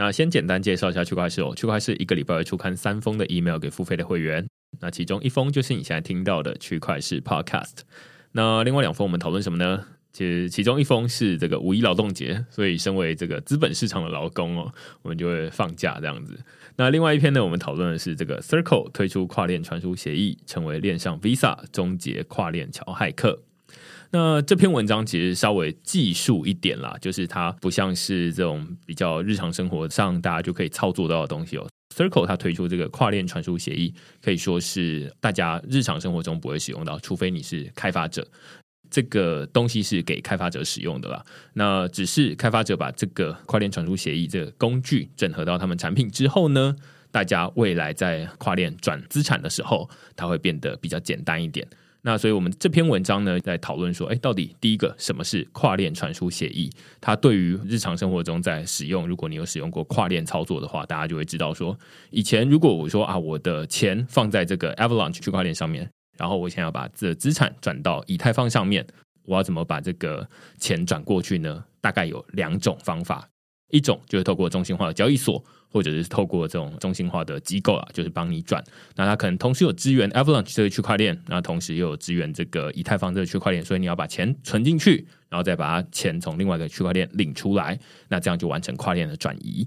[0.00, 4.48] 那先简单介绍一下区块市哦，区块市一个礼拜会出刊三封的 email 给付费的会员，
[4.80, 7.80] 那其中一封就是你现在听到的区块市 Podcast，
[8.32, 9.84] 那另外两封我们讨论什么呢？
[10.10, 16.34] 其实其中一封是这个五一劳动节，所以身为这个资本市场的劳工哦，我们就会放假这样子。
[16.76, 23.42] 那另外一篇呢，我们讨论的是这个 Circle 推出跨链传输协议，成为链上 Visa，终结跨链桥骇客。
[24.12, 31.68] 那这篇文章其实稍微技术一点啦，就是它不像是这种比较日常生活上大家就可以操作到的东西哦。
[31.94, 38.26] Circle 它推出这个跨链传输协议，可以说是大家日常生活中不会使用到，除非你是开发者。
[38.90, 41.24] 这个东西是给开发者使用的啦。
[41.52, 46.74] 那只是开发者把这个跨链传输协议这个工具整合到他们产品之后呢，
[47.12, 51.64] 大家未来在跨链转资产的时候，它会变得比较简单一点。
[52.02, 56.70] 那所以，我们这篇文章呢，在讨论说，哎，到底第一个什么是跨链传输协议？
[57.00, 61.78] 它对于日常生活中在使用，如果你有使用过跨链操作的话，大家就会知道说，
[62.10, 68.86] 以前如果我说啊，我的钱放在这个 Avalanche 区块链上面，然后我想要把这资产转到以太坊上面，
[69.24, 70.26] 我要怎么把这个
[70.58, 71.64] 钱转过去呢？
[71.82, 73.28] 大概有两种方法，
[73.70, 75.42] 一种就是透过中心化的交易所。
[75.72, 78.60] 或者是透过这种中心化的机构啊，就是帮你转。
[78.96, 89.64] 那它可能同时有支援 Avalanche 这个区块链，那同时又有支援这个以太坊这个区块链，所以你要把钱存进去，然后再把它钱从另外一个区块链领出来，那这样就完成跨链的转移。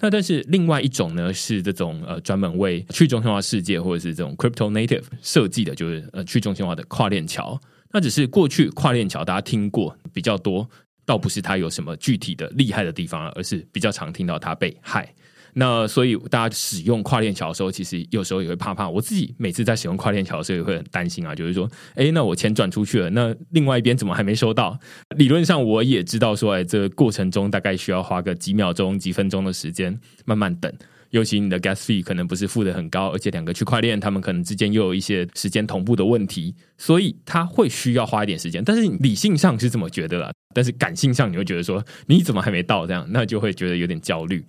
[0.00, 7.60] 那但是另外一种呢，是这种呃专门为去中心化世界或者是这种 Crypto Native 设计的，就是呃去中心化的跨链桥。
[7.92, 10.68] 那只是过去跨链桥大家听过比较多，
[11.06, 15.10] 倒不是他有什么具体的厉害的地方，而是比较常听到他被害。
[15.58, 18.86] 那所以大家使用跨链桥的时候，其实有时候也会怕怕。
[18.86, 24.78] 我自己每次在使用跨链桥的时候，也会很担心啊，就是说，哎，那我钱转出去了，那另外一边怎么还没收到？
[25.16, 30.70] 理论上我也知道说，哎，这个过程中大概需要花个几秒钟、几分钟的时间慢慢等。
[31.10, 38.62] 尤其你的 gas fee 可能不是付的很高，而且两个区块链他们可能之间又有一些时间同步的问题，所以它会需要花一点时间。
[38.64, 42.86] 但是理性上是这么觉得了，但是感性上你会觉得说，你怎么还没到？
[42.86, 44.44] 这样那就会觉得有点焦虑。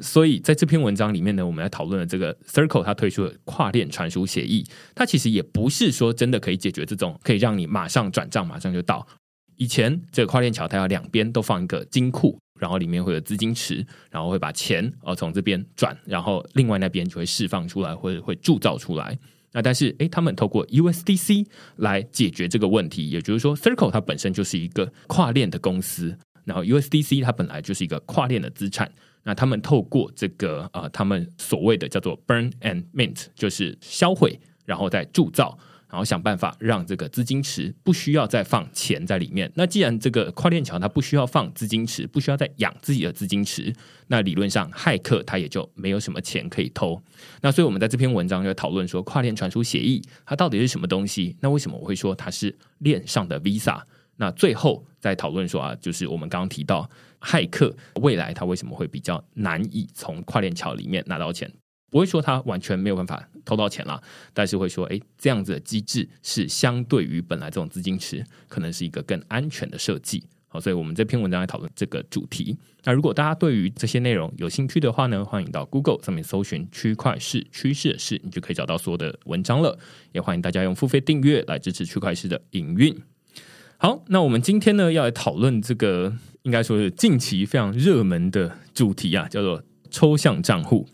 [0.00, 4.64] 所以在这篇文章里面呢，我们来讨论的这个 Circle 它推出的跨链传输协议，
[4.94, 9.06] 它其实也不是说真的可以解决这种可以让你马上转账马上就到。
[9.56, 19.18] 以前这个跨链桥它要两边都放一个金库，然后里面会有资金池，然后会把钱哦从这边转，然后另外那边就会释放出来或者会铸造出来。
[19.52, 21.46] 那但是诶，他们透过 USDC
[21.76, 28.92] 来解决这个问题，也就是说 Circle 它本身就是一个跨链的公司，然后 USDC 它本来就是一个跨链的资产。
[29.24, 35.58] 那他们透过这个呃，他们所谓的叫做 burn and mint，就是销毁，然后再铸造，
[35.90, 39.50] 然后想办法让这个资金池不需要再放钱在里面。
[39.54, 43.74] 那既然这个跨链桥它不需要放资金池，不需要再养自己的资金池，
[44.08, 47.00] 那理论上骇客他也就没有什么钱可以偷。
[47.40, 51.36] 那所以我们在这篇文章就讨论说，跨链传输协议它到底是什么东西？
[51.40, 53.80] 那为什么我会说它是链上的 Visa？
[54.16, 56.90] 那最后再讨论说啊，就是我们刚刚提到
[57.20, 61.50] 骇客未来他为什么会比较难以从跨链桥里面拿到钱？
[61.90, 64.02] 不会说他完全没有办法偷到钱了，
[64.34, 70.24] 但是会说，哎，这样子的机制是相对于本来这种资金池，可能是一个更安全的设计。
[70.50, 72.56] 好，所以我们这篇文章来讨论这个主题。
[72.84, 79.78] 那如果大家对于这些内容有兴趣的话呢，欢迎到 Google 上面搜寻“区块式趋势的事”，你就可以找到所有的文章了。
[80.12, 82.98] 也欢迎大家用付费订阅来支持区块式的营运。
[83.76, 86.14] 好，那我们今天呢要来讨论这个，
[86.44, 90.86] 应该说是近期非常热门的主题啊，叫做抽象账户。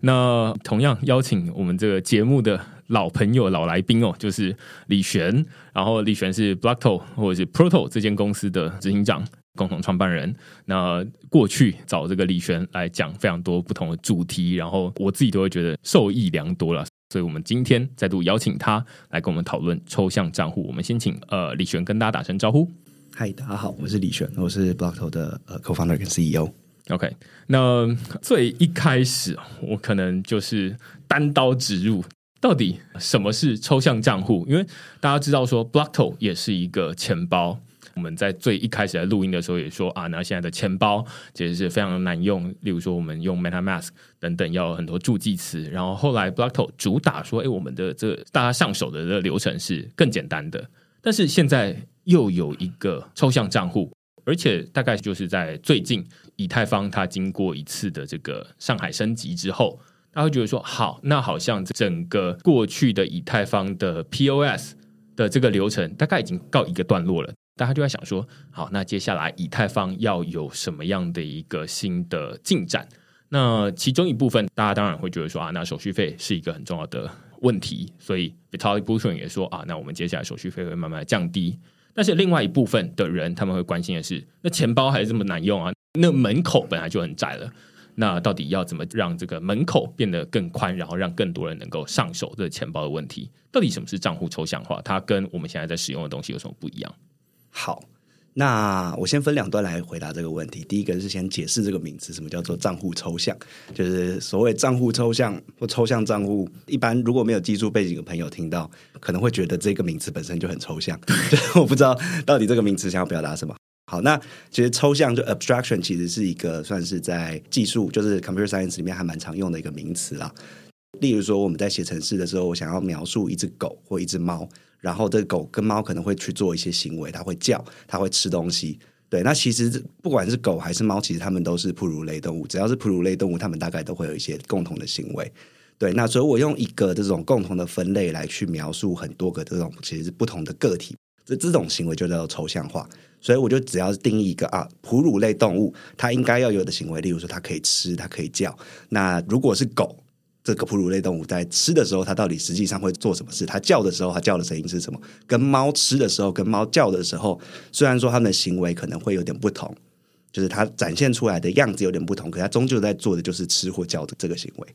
[0.00, 4.56] 那同样邀请我们这个节目的老朋友、老来宾哦，就是
[4.86, 5.44] 李璇。
[5.72, 9.24] 然后李璇是 Blockto 或者是 Proto 这间公司的执行长。
[9.54, 10.34] 共同创办人，
[10.64, 20.66] 那过去找这个李璇来讲非常多不同的主题，然后我自己都会觉得受益良多了，所以我们今天再度邀请他来跟我们讨论抽象账户。
[20.66, 22.66] 我们先请呃李璇跟大家打声招呼。
[23.14, 26.61] 嗨，大家好，我是李璇，我是 Blockto 的呃 Co-founder 跟 CEO。
[26.88, 27.86] OK，那
[28.20, 30.76] 最一开始我可能就是
[31.06, 32.04] 单刀直入，
[32.40, 34.44] 到底什么是抽象账户？
[34.48, 34.66] 因为
[35.00, 37.60] 大家知道说 Blockto 也是一个钱包。
[37.94, 42.48] 我们在最一开始在录音的时候也说啊，那现在的钱包其实是非常难用。
[42.62, 43.88] 例如说，我们用 MetaMask
[44.18, 45.62] 等等，要很多助记词。
[45.70, 50.66] 然后后来 Blockto 主打说，哎，我们的这大家上手的这个流程是更简单的。
[51.02, 53.92] 但是现在又有一个抽象账户，
[54.24, 59.80] 而且大概就是在最近，以太坊它经过一次的这个上海升级之后，
[60.12, 64.74] 大家会觉得说，好，那好像整个过去的以太坊的 POS
[65.16, 67.32] 的这个流程大概已经告一个段落了。
[67.56, 72.88] 大家就在想说，好，那接下来以太坊要有什么样的一个新的进展？
[73.28, 77.10] 那其中一部分，大家当然会觉得说啊，那手续费是一个很重要的
[77.40, 81.58] 问题，所以 Vitalik Buterin 也说啊，那我们接下来手续费会慢慢降低。
[81.94, 85.72] 但是另外一部分的人，他们会关心的是，那钱包还是这么难用啊？
[85.98, 87.52] 那门口本来就很窄了，
[87.96, 93.30] 那到底要怎么让这个门口变得更宽，然后让更多人能够上手这钱包的问题？
[93.50, 94.80] 到底什么是账户抽象化？
[94.82, 96.94] 它跟我们现在在使用的东西有什么不一样？
[97.50, 97.82] 好，
[98.34, 100.64] 那我先分两段来回答这个问题。
[100.68, 103.36] 第一个是先解释这个名词，什么叫做账户抽象？
[103.74, 106.48] 就是所谓账户抽象或抽象账户。
[106.66, 108.70] 一般如果没有技术背景的朋友听到，
[109.00, 110.98] 可能会觉得这个名词本身就很抽象。
[111.56, 113.54] 我不知道到底这个名词想要表达什么。
[113.90, 114.18] 好，那
[114.50, 120.32] 其实抽象就 abstraction 其实是一个算是在技术，就是 computer science 里面还蛮常用的一个名词啦。
[121.00, 124.48] 例如说，我们在写程式的时候，我想要描述一只狗或一只猫。
[124.82, 128.76] 然后，这个狗跟猫可能会去做一些行为，它会叫，它会吃东西。
[129.08, 132.48] 对，那其实不管是狗还是猫，其实它们都是哺乳类动物。
[132.48, 135.32] 只要是哺乳类动物，它们大概都会有一些共同的行为。
[135.78, 142.88] 对，那所以我用一个这种共同的分类来去描述很多个这种其实是不同的个体，这这种行为就叫做抽象化。
[143.20, 148.58] 所以我就只要定义一个啊，哺乳类动物它应该要有的行为，例如说它可以吃，它可以叫。
[148.88, 149.96] 那如果是狗。
[150.44, 153.46] 这个哺乳类动物在吃的时候，它到底实际上会做什么事？
[153.46, 155.00] 它叫的时候，它叫的声音是什么？
[155.24, 157.40] 跟猫吃的时候，跟猫叫的时候，
[157.70, 159.72] 虽然说它们的行为可能会有点不同，
[160.32, 164.66] 就是它展现出来的样子有点不同，可它终究在做的就是吃或叫的这个行为。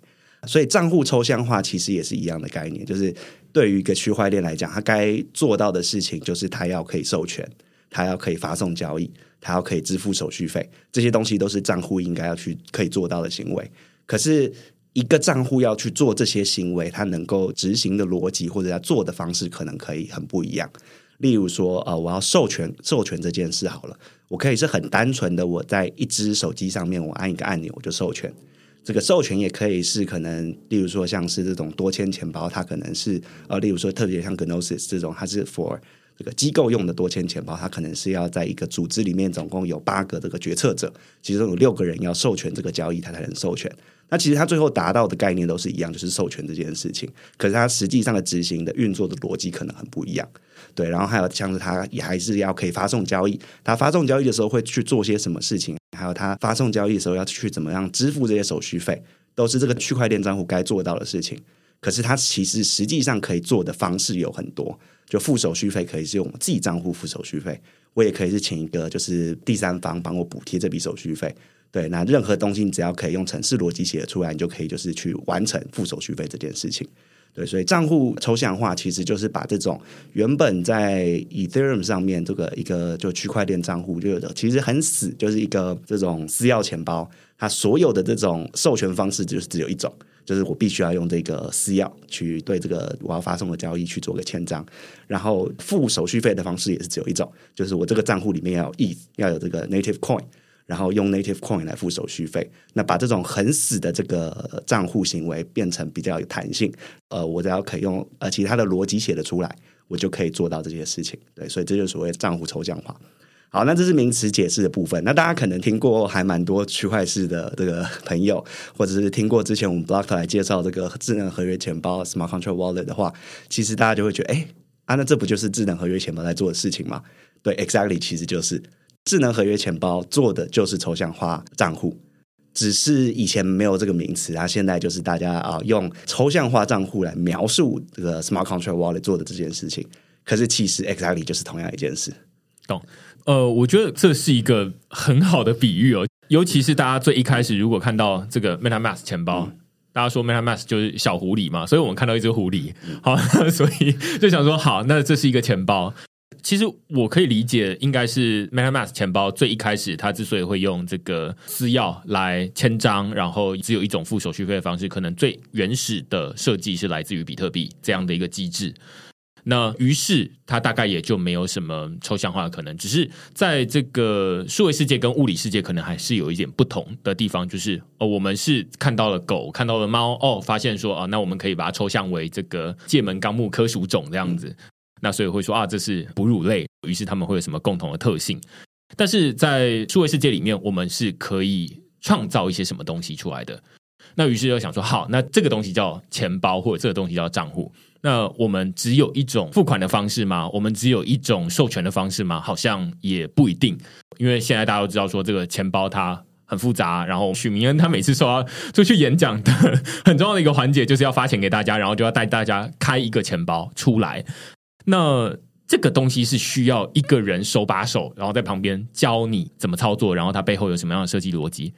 [0.45, 3.13] 所以账户抽象化其实也是一样的概念，就是
[3.51, 7.45] 对于一个区块链来讲，它该做到的事情就是它要可以授权，
[7.89, 9.11] 它要可以发送交易，
[9.41, 13.69] 它要可以支付手续费，这些东西都是账户应该要去可以做到的行为。
[14.05, 14.53] 可是。
[14.97, 20.67] 一个账户要去做这些行为，它能够执行的逻辑或者要做的方式，可能可以很不一样。
[21.19, 23.95] 例如说，呃，我要授权授权这件事好了，
[24.27, 28.33] 我可以是很单纯的，我在一只手机上面，我按一个按钮我就授权。
[28.83, 35.77] 这个授权也可以是可能，例如说像是这种多签钱包，它可能是呃，例如说特别像 Gnosis 这种，它是 for
[36.17, 40.91] 这个机构用的多签钱包，它可能是要在一个组织里面总共有八个这个决策者，
[41.21, 43.71] 其中有六个人要授权这个交易，它才能授权。
[44.09, 47.07] 那其实它最后达到的概念都是一样，就是授权这件事情。
[47.37, 50.27] 可是它实际上的执行的运作的逻辑可能很不一样，
[50.73, 50.89] 对。
[50.89, 55.77] 然后还有像是它也还是要可以发送交易，它发送交易的时候会去做些什么事情？
[55.95, 59.03] 还有它发送交易的时候要去怎么样支付这些手续费，
[59.35, 61.37] 都是这个区块链账户该做到的事情。
[61.79, 67.59] 可是它其实实际上可以做的方式有很多，就付手续费可以是用自己账户付手续费，
[67.93, 71.33] 我也可以是请一个就是第三方帮我补贴这笔手续费。
[71.71, 76.87] 对，那任何东西你只要可以用程式逻辑写出来，你就可以就是去完成付手续费这件事情。
[77.33, 79.79] 对，所以账户抽象化其实就是把这种
[80.13, 89.93] 原本在 Ethereum 上面这个一个就区块链账户就有的其实很死，就是一个这种私钥钱包，它所有的这种授权方式就是只有一种，
[90.27, 94.63] 就是我必须要用这个私钥去对这个我要发送的交易去做个签章，
[95.07, 100.23] 然后付手续费的方式也是只有一种，就是我这个账户里面要有 E 要有这个 Native Coin。
[100.67, 106.69] 然后用 native coin 来付手续费，那把这种很死的这个账户行为变成比较有弹性。
[107.07, 109.55] 呃，我只要可以用呃其他的逻辑写得出来，
[109.87, 111.17] 我就可以做到这些事情。
[111.33, 112.99] 对，所以这就是所谓账户抽象化。
[113.49, 115.03] 好，那这是名词解释的部分。
[115.03, 118.43] 那大家可能听过还蛮多区块式的这个朋友，
[118.77, 123.13] 或者是听过之前我们 Block 来介绍这个智能合约钱包 Smart Contract Wallet 的话，
[123.49, 124.47] 其实大家就会觉得，哎
[124.85, 127.01] 啊，那这不就是智能合约钱包在做的事情吗？
[127.41, 128.61] 对，Exactly，其实就是。
[129.05, 131.97] 智能合约钱包做的就是抽象化账户，
[132.53, 139.87] 只是以前没有这个名词，然后现在就是大家啊用抽象化账户来描述这个 smart contract wallet 做的这件事情。
[140.25, 142.11] 可是其实 exactly 就是同样一件事。
[142.67, 142.81] 懂？
[143.25, 149.49] 呃，我觉得这是一个很好的比喻哦，尤其是大家最一开始如果看到这个 MetaMask 钱包。
[149.93, 152.71] 大家说 MetaMask 就是小狐狸嘛，所以我们看到一只狐狸，
[153.01, 153.17] 好，
[153.49, 155.91] 所以就想说，好，那这是一个钱包。
[156.43, 168.71] 其实我可以理解，应该是 MetaMask 钱包最一开始，它之所以会用这个私钥来签章，然后只有一种付手续费的方式，可能最原始的设计是来自于比特币这样的一个机制。
[169.49, 184.53] 那于是它大概也就没有什么抽象化的可能，只是在这个数位世界跟物理世界可能还是有一点不同的地方，就是哦，我们是看到了狗，看到了猫，哦，发现说啊，那我们可以把它抽象为这个界门纲目科属种这样子，
[185.01, 188.37] 那所以会说啊，这是哺乳类，于是他们会有什么共同的特性？
[188.97, 193.63] 但是在数位世界里面，我们是可以创造一些什么东西出来的？
[194.15, 197.71] 那于是就想说，好，那这个东西叫钱包，或者这个东西叫账户。
[198.01, 200.47] 那我们只有一种付款的方式吗？
[200.49, 202.39] 我们只有一种授权的方式吗？
[202.39, 203.77] 好像也不一定，
[204.17, 207.05] 因为现在大家都知道说这个钱包它很复杂。
[207.05, 209.51] 然后许明恩他每次说要出去演讲的
[210.05, 214.23] 很重要的一个环节，就是要发钱给大家，然后就要带大家开一个钱包出来。
[214.85, 215.35] 那
[215.67, 221.73] 这个东西是需要一个人手把手，然后在旁边教你怎么操作，然后它背后有什么样的设计逻辑。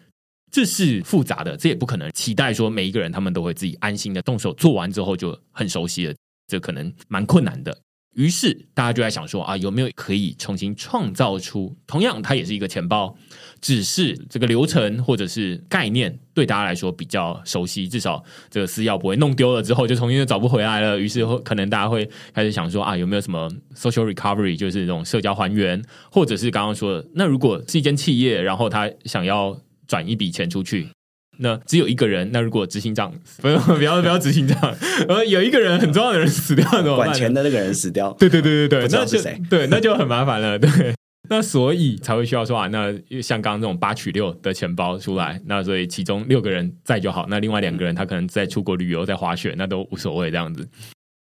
[0.52, 6.14] 这是复杂的，这也不可能期待说每一个人他们都会自己安心的动手做完之后就很熟悉了，
[6.48, 7.78] 这可能蛮困难的。
[8.16, 13.16] 于是大家就在想说啊，有没有可以重新创造出同样它也是一个钱包，
[13.62, 21.00] 只是这个流程或者是概念对大家来说比较熟悉，至少这个私钥不会弄丢了之后就重新就找不回来了。
[21.00, 25.80] 于是可能大家会开始想说啊，有没有什么 social recovery，就是这种社交还原，
[26.12, 29.56] 或者是刚刚说的，那如果是一间企业，然后他想要。
[29.90, 30.88] 转一笔钱出去，
[31.40, 32.30] 那只有一个人。
[32.32, 34.74] 那如果执行长不要不要不要执行长，
[35.08, 37.08] 呃，有一个人很重要的人死掉怎么办？
[37.08, 39.42] 管钱的那个人死掉，对对对对对，那是谁？
[39.50, 40.60] 对，那就很麻烦了。
[40.60, 40.70] 对，
[41.30, 50.68] 那所以才会需要说啊，那像刚刚这种八取六的钱包出来，那所以其中六个人在就好，那另外两个人他可能在出国旅游、在滑雪，那都无所谓这样子。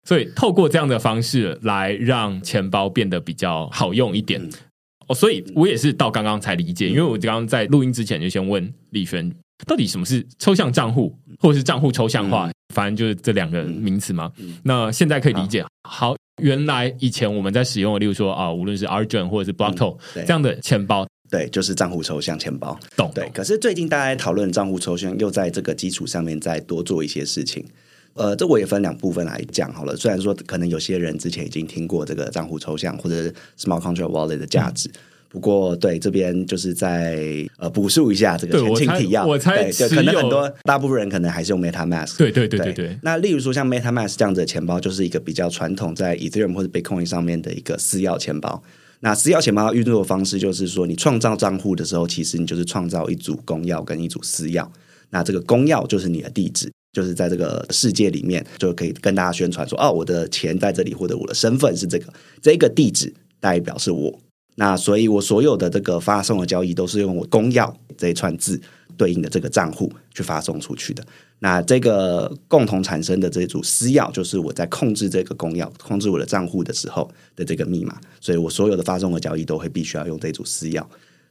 [0.08, 4.42] 所以透过这样的方式来让钱包变得比较好用一点。
[5.10, 9.30] 哦，所以我也是到刚刚才理解，因为我刚刚在录音之前就先问李轩，
[9.66, 14.32] 到底什么是抽象账户，或者是账户抽象化，反正就是这两个名词嘛。
[14.63, 15.66] 那现在可以理解。
[15.84, 22.80] 好，原来以前我们在使用的，例如说啊，无论是 Argent 或者是 Blockto 这样的钱包，对，就是账户抽象钱包。
[22.96, 23.28] 懂对。
[23.34, 27.66] 可是最近大家讨论账户抽象，又在这个基础上面再多做一些事情。
[28.13, 29.96] 呃，这我也分两部分来讲好了。
[29.96, 33.16] 虽然说可能有些人之前已经听过这个账户抽象或者
[33.58, 34.89] smart contract wallet 的价值，
[35.30, 39.25] 不过对这边就是在呃补述一下这个前情提要。
[39.25, 42.18] 我猜对，可能很多大部分人可能还是用 MetaMask。
[42.18, 43.00] 对对对对对。
[43.04, 48.62] 那例如说像 MetaMask 这样子的钱包，就是一个比较传统在 Ethereum 或者 Bitcoin 上面的一个私钥钱包。
[49.01, 54.68] 那私钥钱包运作的方式就是说，你创造账户的时候，其实你就是创造一组公钥跟一组私钥。
[55.12, 56.70] 那这个公钥就是你的地址。
[56.91, 64.19] 就是在这个世界里面，就可以跟大家宣传说：“哦，我的钱在这里，或者我的身份是这个，这个地址代表是我。
[64.55, 68.60] 那所以，我所有的这个发送的交易都是用我公钥这一串字
[68.98, 71.05] 对应的这个账户去发送出去的。
[71.38, 77.98] 那这个共同产生的这组私钥，就是我在控制这个公钥、控制我的账户的时候的这个密码。
[78.19, 80.84] 所以我所有的发送的交易都会必须要用这组私钥。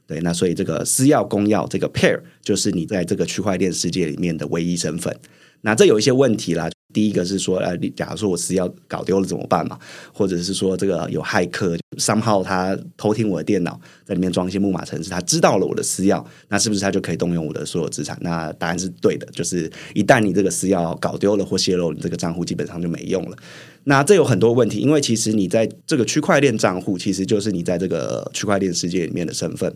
[0.06, 5.14] 对，那所以这个私钥公钥这个 pair，就是你在这个区块链世界里面的唯一身份。”
[5.62, 6.68] 那这有一些问题啦。
[6.94, 9.78] 第一个是说，呃，假如说我私钥搞丢了怎么办嘛？
[10.10, 18.16] 或者是说，这个有骇客商号他偷听我的电脑，在里面装一些木马程式，他知道了我的私钥，那是不是他就可以动用我的所有资产？
[18.22, 23.36] 那答案是对的，就是一旦你这个私钥搞丢了或泄露，你这个账户基本上就没用了。
[23.84, 29.74] 那这有很多问题，因为其实你在这个区块链账户，其实就是你在这个区块链世界里面的身份。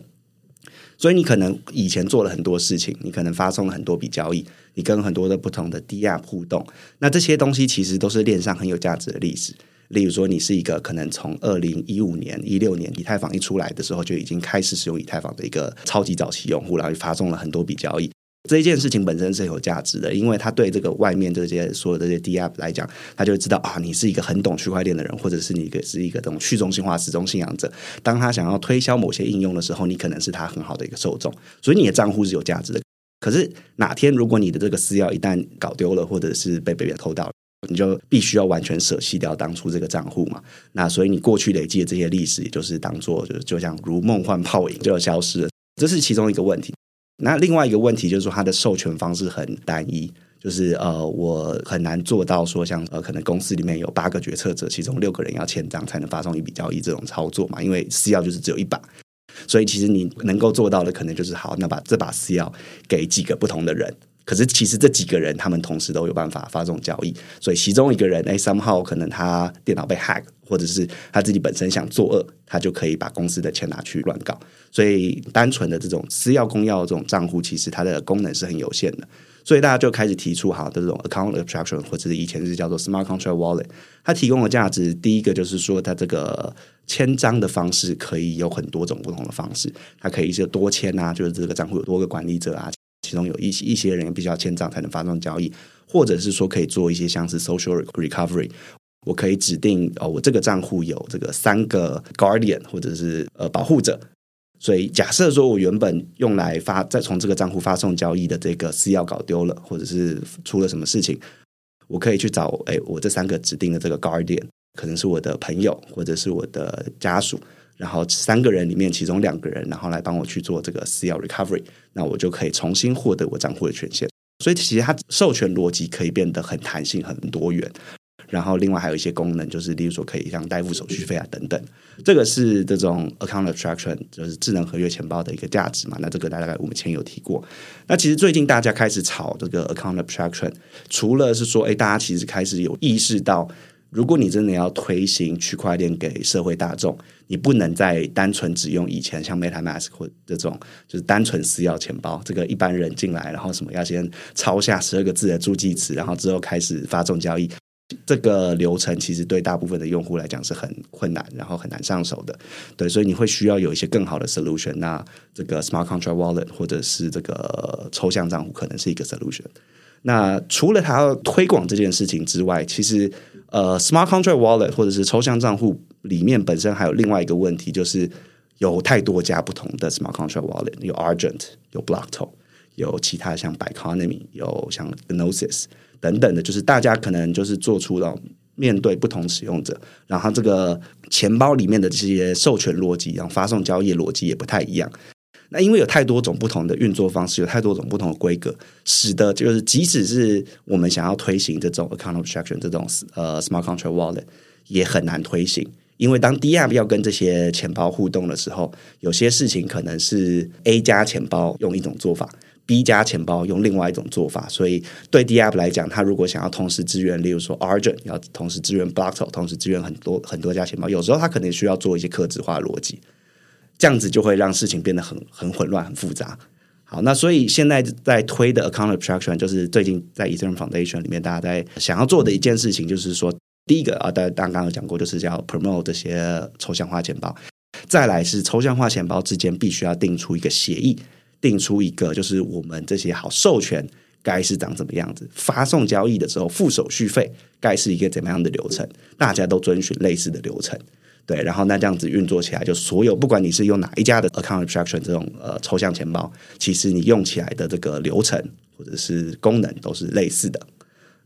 [0.97, 4.45] 所以你可能以前做了很多事情，你可能发送了很多笔交易，
[4.75, 6.65] 你跟很多的不同的 D App 互动，
[6.99, 9.53] 那这些东西其实都是链上很有价值的历史。
[9.89, 18.09] 例如说，你是一个可能从二零一五年、一六年以太坊一出来的时候就已经开始使用以太坊的一个超级早期用户，然后发送了很多笔交易。
[18.49, 27.71] 这一件事情本身是有价值的，因为他对这个外面这些所有的这些 D App 来讲，他就知道啊，你是一个很懂区块链的人，或者是你一个是一个这种去中心化、始终信仰者。
[28.01, 32.81] 当他想要推销某些应用的时候，你可能是他很好的一个受众，所以你的账户是有价值的。
[33.21, 37.31] 可是哪天如果你的这个私钥一旦搞丢了，或者是被别人偷到，
[37.69, 40.43] 你就必须要完全舍弃掉当初这个账户嘛。
[40.73, 45.49] 那所以你过去累积的这些历史，也就是当做就就像如梦幻泡影，就要消失了。
[45.79, 46.73] 这是其中一个问题。
[47.17, 57.61] 那另外一个问题就是说，它的授权方式很单一，就是呃，我很难做到说像呃，可能公司里面有八个决策者，其中六个人要签章才能发送一笔交易这种操作嘛。
[57.61, 58.81] 因为私钥就是只有一把，
[59.47, 62.51] 所以其实你能够做到的，可能就是好，那把这把私钥
[62.87, 63.95] 给几个不同的人。
[64.25, 74.39] 可是其实这几个人他们同时都有办法发这种交易，所以其中一个人哎，somehow 可能他电脑被 hack，或者是他自己本身想作恶，他就可以把公司的钱拿去乱搞。
[74.71, 79.07] 所以单纯的这种私钥公钥这种账户，其实它的功能是很有限的。
[79.45, 83.65] 所以大家就开始提出哈，这种 account abstraction 或者是以前是叫做 smart contract wallet，
[84.05, 86.55] 它提供的价值，第一个就是说它这个
[86.87, 92.71] 签章的方式可以有很多种不同的方式，它可以是多签啊，就是这个账户有多个管理者啊。
[93.13, 95.53] 其中有一些一些人必须要签账才能发送交易，
[95.87, 98.49] 或者是说可以做一些像是 social recovery，
[99.05, 103.99] 我可以指定哦，我这个账户有这个三个 guardian 或者是呃保护者，
[104.59, 111.15] 所以假设说我原本用来发再从这个账户发送交易的这个私钥搞丢了，或者是出了什么事情，
[111.85, 114.43] 我可以去找哎我这三个指定的这个 guardian，
[114.73, 117.39] 可能是我的朋友或者是我的家属。
[117.75, 121.63] 然后三个人里面，其中两个人，然后来帮我去做这个私钥 recovery，
[121.93, 124.07] 那我就可以重新获得我账户的权限。
[124.43, 127.69] 所以其实它授权逻辑可以变得很弹性、很多元。
[128.29, 131.61] 然后另外还有一些功能，就是例如说可以像代付手续费啊等等。
[132.03, 135.97] 这个是这种 account abstraction，就是智能合约钱包的一个价值嘛。
[135.99, 137.43] 那这个大概我们前有提过。
[137.87, 140.51] 那其实最近大家开始炒这个 account abstraction，
[140.89, 143.47] 除了是说，哎，大家其实开始有意识到。
[143.93, 146.97] 如果你真的要推行区块链给社会大众，
[147.27, 157.47] 你不能再单纯只用以前像 MetaMask 或这种就是单纯私钥钱包，这个一般人进来，然后什么要先抄下十二个字的助记词，然后之后开始发送交易，
[158.05, 162.37] 这个流程其实对大部分的用户来讲是很困难，然后很难上手的。
[162.75, 164.73] 对，所以你会需要有一些更好的 solution。
[164.77, 169.45] 那这个 Smart Contract Wallet 或者是这个抽象账户可能是一个 solution。
[170.05, 173.09] 那除了它要推广这件事情之外，其实
[173.53, 178.09] 呃，smart contract wallet 或者是抽象账户里面本身还有另外一个问题，就是
[178.57, 181.39] 有太多家不同的 smart contract wallet，有 Argent，
[181.71, 182.29] 有 Blockto，
[182.73, 185.65] 有其他像 Biconomy，有像 Gnosis
[185.99, 188.17] 等等的，就是大家可能就是做出了
[188.55, 194.91] 面对不同使用者，然后这个钱包里面的这些授权逻辑，然后发送交易逻辑也不太一样。
[195.53, 204.23] 那因为有太多种不同的运作方式，有太多种不同的规格，使得就是即使是我们想要推行这种 account abstraction 这种呃 smart contract wallet
[204.67, 205.65] 也很难推行，
[205.97, 212.27] 因为当 D app 要跟这些钱包互动的时候，有些事情可能是 A 加钱包用一种做法
[212.65, 222.99] ，B 加钱包用另外一种做法，所以对 D app 来讲，他如果想要同时支援，例如说 Argent 要同时支援 Blockto，同时支援很多很多家钱包，有时候他可能需要做一些克制化逻辑。
[223.83, 226.39] 这样子就会让事情变得很很混乱、很复杂。
[226.85, 237.35] 好，那所以现在在推的 account abstraction，就是最近在 Ethereum Foundation 里面，大家在想要做的一件事情，就是说，第一个啊，大家刚刚有讲过，就是叫 promote 这些抽象化钱包。
[237.85, 240.97] 再来是抽象化钱包之间必须要定出一个协议，
[241.41, 243.85] 定出一个就是我们这些好授权
[244.21, 250.79] 该是长怎么样子，发送交易的时候付手续费该是一个怎么样的流程，大家都遵循类似的流程。
[251.25, 258.37] 对，然后那这样子运作起来，就所有不管你是用哪一家的 account abstraction 这种呃抽象钱包，其实你用起来的这个流程
[258.77, 260.59] 或者是功能都是类似的。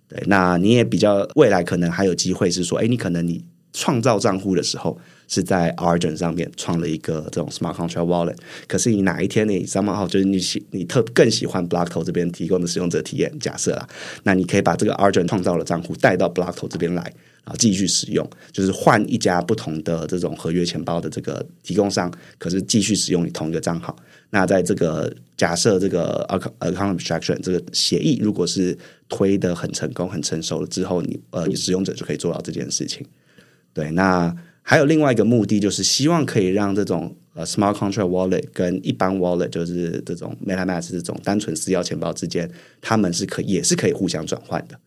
[0.08, 8.36] 对，那你也比较未来可能还有机会是说，哎，你可能你创造账户的时候是在 Argent 上面创了一个这种 smart contract wallet，
[8.68, 13.88] 可是你哪一天你 somehow 就是你喜你特更喜欢 Blockto 这边提供的使用者体验，假设啦，
[14.24, 17.14] 那你可以把这个 Argent 创造的账户带到 Blockto 这边来。
[17.48, 23.96] 啊，继续使用，就是换一家不同的这种合约钱包的这个提供商，可是继续使用你同一个账号。
[24.32, 33.08] 那在这个假设这个 account abstraction 这个协议，如果是推的很成功、很成熟了之后，你呃使用者就可以做到这件事情。
[33.72, 34.36] 对，那
[34.70, 42.52] 还有另外一个目的，就是希望可以让这种呃 smart contract wallet 跟一般 wallet，就是这种 MetaMask 这种单纯私钥钱包之间，
[42.82, 44.78] 他们是可也是可以互相转换的。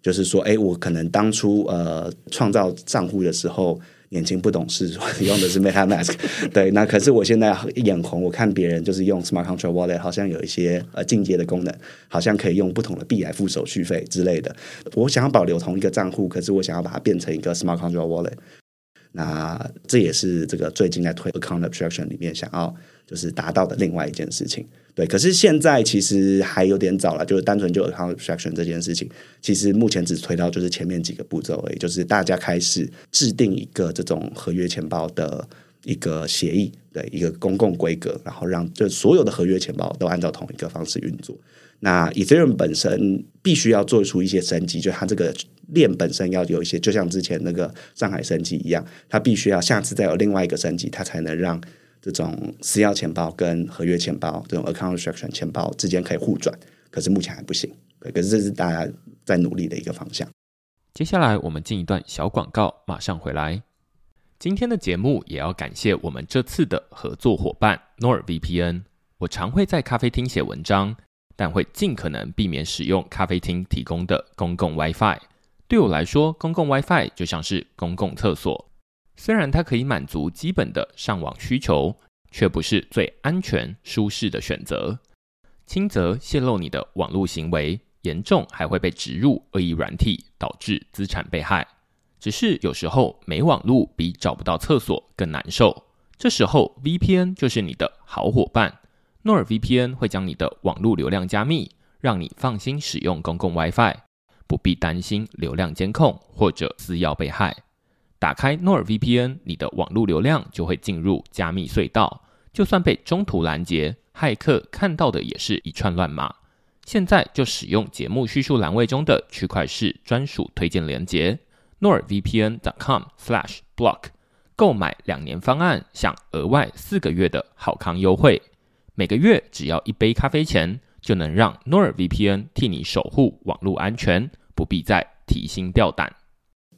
[0.00, 4.88] 就是说，哎，我可能当初呃创造账户的时候年轻不懂事，
[5.20, 6.14] 用的是 MetaMask，
[6.50, 11.74] 对，那可是我现在眼红，我看别人就是用 Smart Contract Wallet，好像有一些呃进阶的功能，
[12.08, 14.56] 好像可以用不同的币来付手续费之类的。
[14.94, 18.32] 我想要保留同一个账户，可是我想要把它变成一个 Smart Contract Wallet。
[19.16, 22.74] 那这也是这个最近在推 account abstraction 里面想要
[23.06, 24.66] 就是达到的另外一件事情。
[24.94, 29.08] 对，可是现在其实还有点早了，就是单纯就 account abstraction 这件事情，
[29.40, 35.46] 其实目前只推到就是前面几个步骤而已，就是大家开始制定一个这种合约钱包的
[35.86, 41.38] 一个协议，对一个公共规格，然后让这所有的合约钱包都按照同一个方式运作。
[41.78, 45.32] 那 Ethereum 本身必须要做出一些升级，就它这个
[45.68, 51.60] 链本身要有一些，就像之前那个上海升级一样，它必须要下次再有另外一个升级，它才能让
[52.02, 56.52] 这种私钥钱包跟合约钱包这种 account abstraction 钱包之间可以互转。
[56.90, 57.70] 可是目前还不行，
[58.00, 58.92] 可是这是大家
[59.24, 60.26] 在努力的一个方向。
[60.94, 63.65] 接下来我们进一段小广告，马上回来。
[64.38, 68.82] 今天的节目也要感谢我们这次的合作伙伴 NordVPN。
[69.18, 70.96] 我常会在咖啡厅写文章。
[71.38, 75.18] 但会尽可能避免使用咖啡厅提供的公共 WiFi。
[75.68, 78.70] 对我来说，公共 WiFi 就像是公共厕所，
[79.16, 81.94] 虽然它可以满足基本的上网需求，
[82.30, 84.98] 却不是最安全、舒适的选择。
[85.66, 91.68] 轻则泄露你的网络行为，严重还会被植入恶意软体，导致资产被害。
[92.18, 95.84] 只是有时候没网络比找不到厕所更难受，
[96.16, 98.80] 这时候 VPN 就是你的好伙伴。
[99.22, 103.94] 诺尔 VPN 会将你的网络流量加密，让你放心使用公共 WiFi，
[104.46, 107.56] 不必担心流量监控或者私钥被害。
[108.18, 116.34] 打开诺尔 VPN，你的网络流量就会进入加密隧道，就算被中途拦截，骇客看到的也是一串乱码。
[116.86, 121.36] 现在就使用节目叙述栏位中的区块式专属推荐连接
[121.80, 123.84] n o r v p n c o m s l a s h b
[123.84, 124.10] l o c k
[124.54, 128.40] 购买两年方案，享额外四个月的好康优惠。
[128.94, 136.16] 每个月只要一杯咖啡钱，就能让 NordVPN 替你守护网络安全，不必再提心吊胆。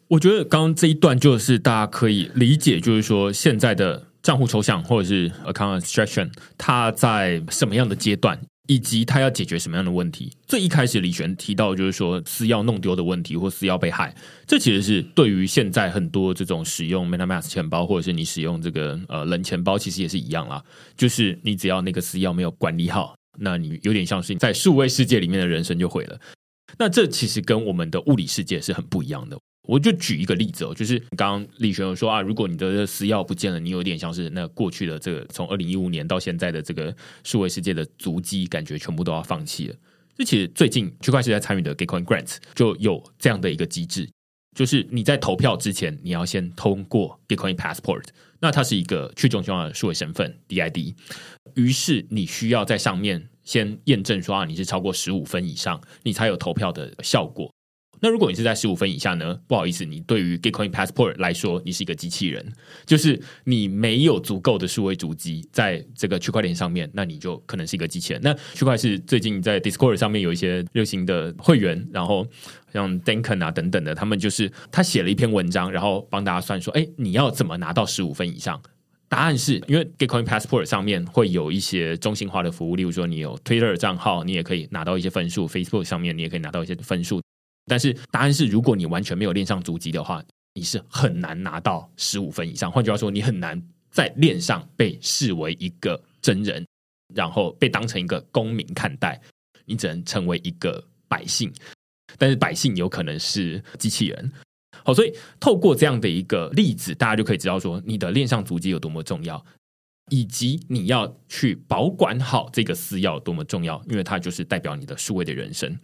[0.09, 8.41] 我觉得刚刚这一段就是大家可以理解，就是说现在的账户抽象或者是 account abstraction，它在什么样的阶段？
[8.69, 10.31] 以及他要解决什么样的问题？
[10.47, 14.15] 最一开始李璇提到就是说私钥弄丢的问题，或私钥被害，
[14.47, 20.63] 这其实是对于现在很多这种使用 MetaMask 钱包，或者是你使用这个呃冷钱包，其实也是一样啦。
[20.97, 26.21] 就是你只要那个私钥没有管理好，那你有点像是在数位世界里面的人生就毁了。
[26.79, 29.39] 那这其实跟我们的物理世界是很不一样的。
[29.69, 39.75] 我就举一个例子哦，就是刚刚李璇有说啊，如果你的私钥不见了，你有点像是那过去的这个从二零一五年到现在的这个数位世界的足迹，感觉全部都要放弃了。
[40.17, 44.09] 这其实最近区块链在参与的 Gitcoin Grants 就有这样的一个机制，
[44.57, 48.05] 就是你在投票之前，你要先通过 Gitcoin Passport，
[48.41, 50.95] 那它是一个去中心化的数位身份 DID，
[51.57, 57.53] 于是你需要在上面先验证说啊，你是超过十五分以上，你才有投票的效果。
[58.01, 59.39] 那如果你是在十五分以下呢？
[59.47, 62.53] 不好意思，你对于 Gitcoin Passport 来说，你是一个机器人，
[62.87, 68.23] 就是你没有足够的数位主机在这个区块链上面，那你就可能是一个机器人。
[68.23, 72.27] 那区块是最近在 Discord 上面有一些热心的会员，然后
[72.73, 78.61] 像 Duncan 啊等等的，他们就是他写了一篇文章，然后帮大家算说，哎，你要怎么拿到十五分以上？
[79.11, 87.23] 答案是因为 Gitcoin Passport 上面会有一些中心化的服务，例如说你有 Twitter 账号，你也可以拿到一些分数；Facebook 上面你也可以拿到一些分数。
[87.69, 92.73] 但是答案是，如果你完全没有练上足迹的话，你是很难拿到十五分以上。
[92.73, 96.67] 换句话说，你很难在链上被视为一个真人，
[97.15, 99.21] 然后被当成一个公民看待。
[99.71, 101.53] 你只能成为一个百姓，
[102.17, 104.33] 但是百姓有可能是机器人。
[104.83, 109.45] 好，所以透过这样的一个例子，大家就可以知道说，你的链上足迹有多么重要，
[110.11, 115.79] 以及你要去保管好这个私钥多么重要，因为它就是代表你的数位的人生。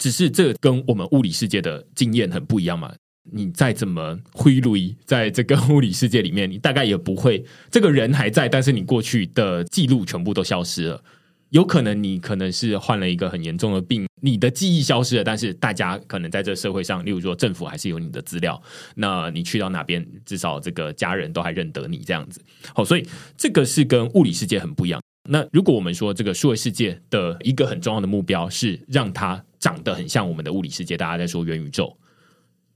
[0.00, 2.92] 只是这跟我们物理世界的经验很不一样嘛？
[3.30, 11.04] 你再怎么挥泪，在这个物理世界里面，你大概也不会这个人还在，但是你过去的记录全部都消失了。
[11.50, 18.60] 有可能你可能是患了一个很严重的病，你的记忆消失了，但是大家可能在这社会上，例如说政府还是有你的资料。
[18.94, 22.40] 那你去到哪边，至少这个家人都还认得你这样子。
[22.74, 24.98] 好，所以这个是跟物理世界很不一样。
[25.28, 29.44] 那如果我们说这个数位世界的一个很重要的目标是让它。
[29.60, 31.96] 长得很像我们的物理世界，大家在说元宇宙，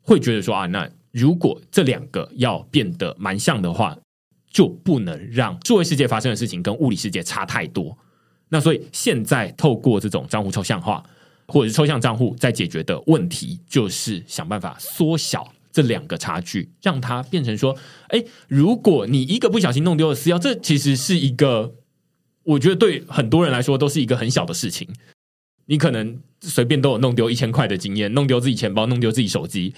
[0.03, 3.99] 会觉得说啊，那如果这两个要变得蛮像的话，
[4.51, 7.99] 就不能让数位世界发生的事情跟物理世界差太多。
[8.51, 11.03] 那所以现在透过这种账户抽象化
[11.49, 17.77] 或者是抽象账户，在解决的问题就是想办法缩小这两个差距，让它变成说，
[18.09, 21.75] 哎，如果你一个不小心弄丢了私钥，这其实是一个，
[22.45, 24.89] 我觉得对很多人来说都是一个很小的事情。
[25.67, 29.75] 你可能随便都有弄丢一千块的经验，弄丢自己钱包，弄丢自己手机，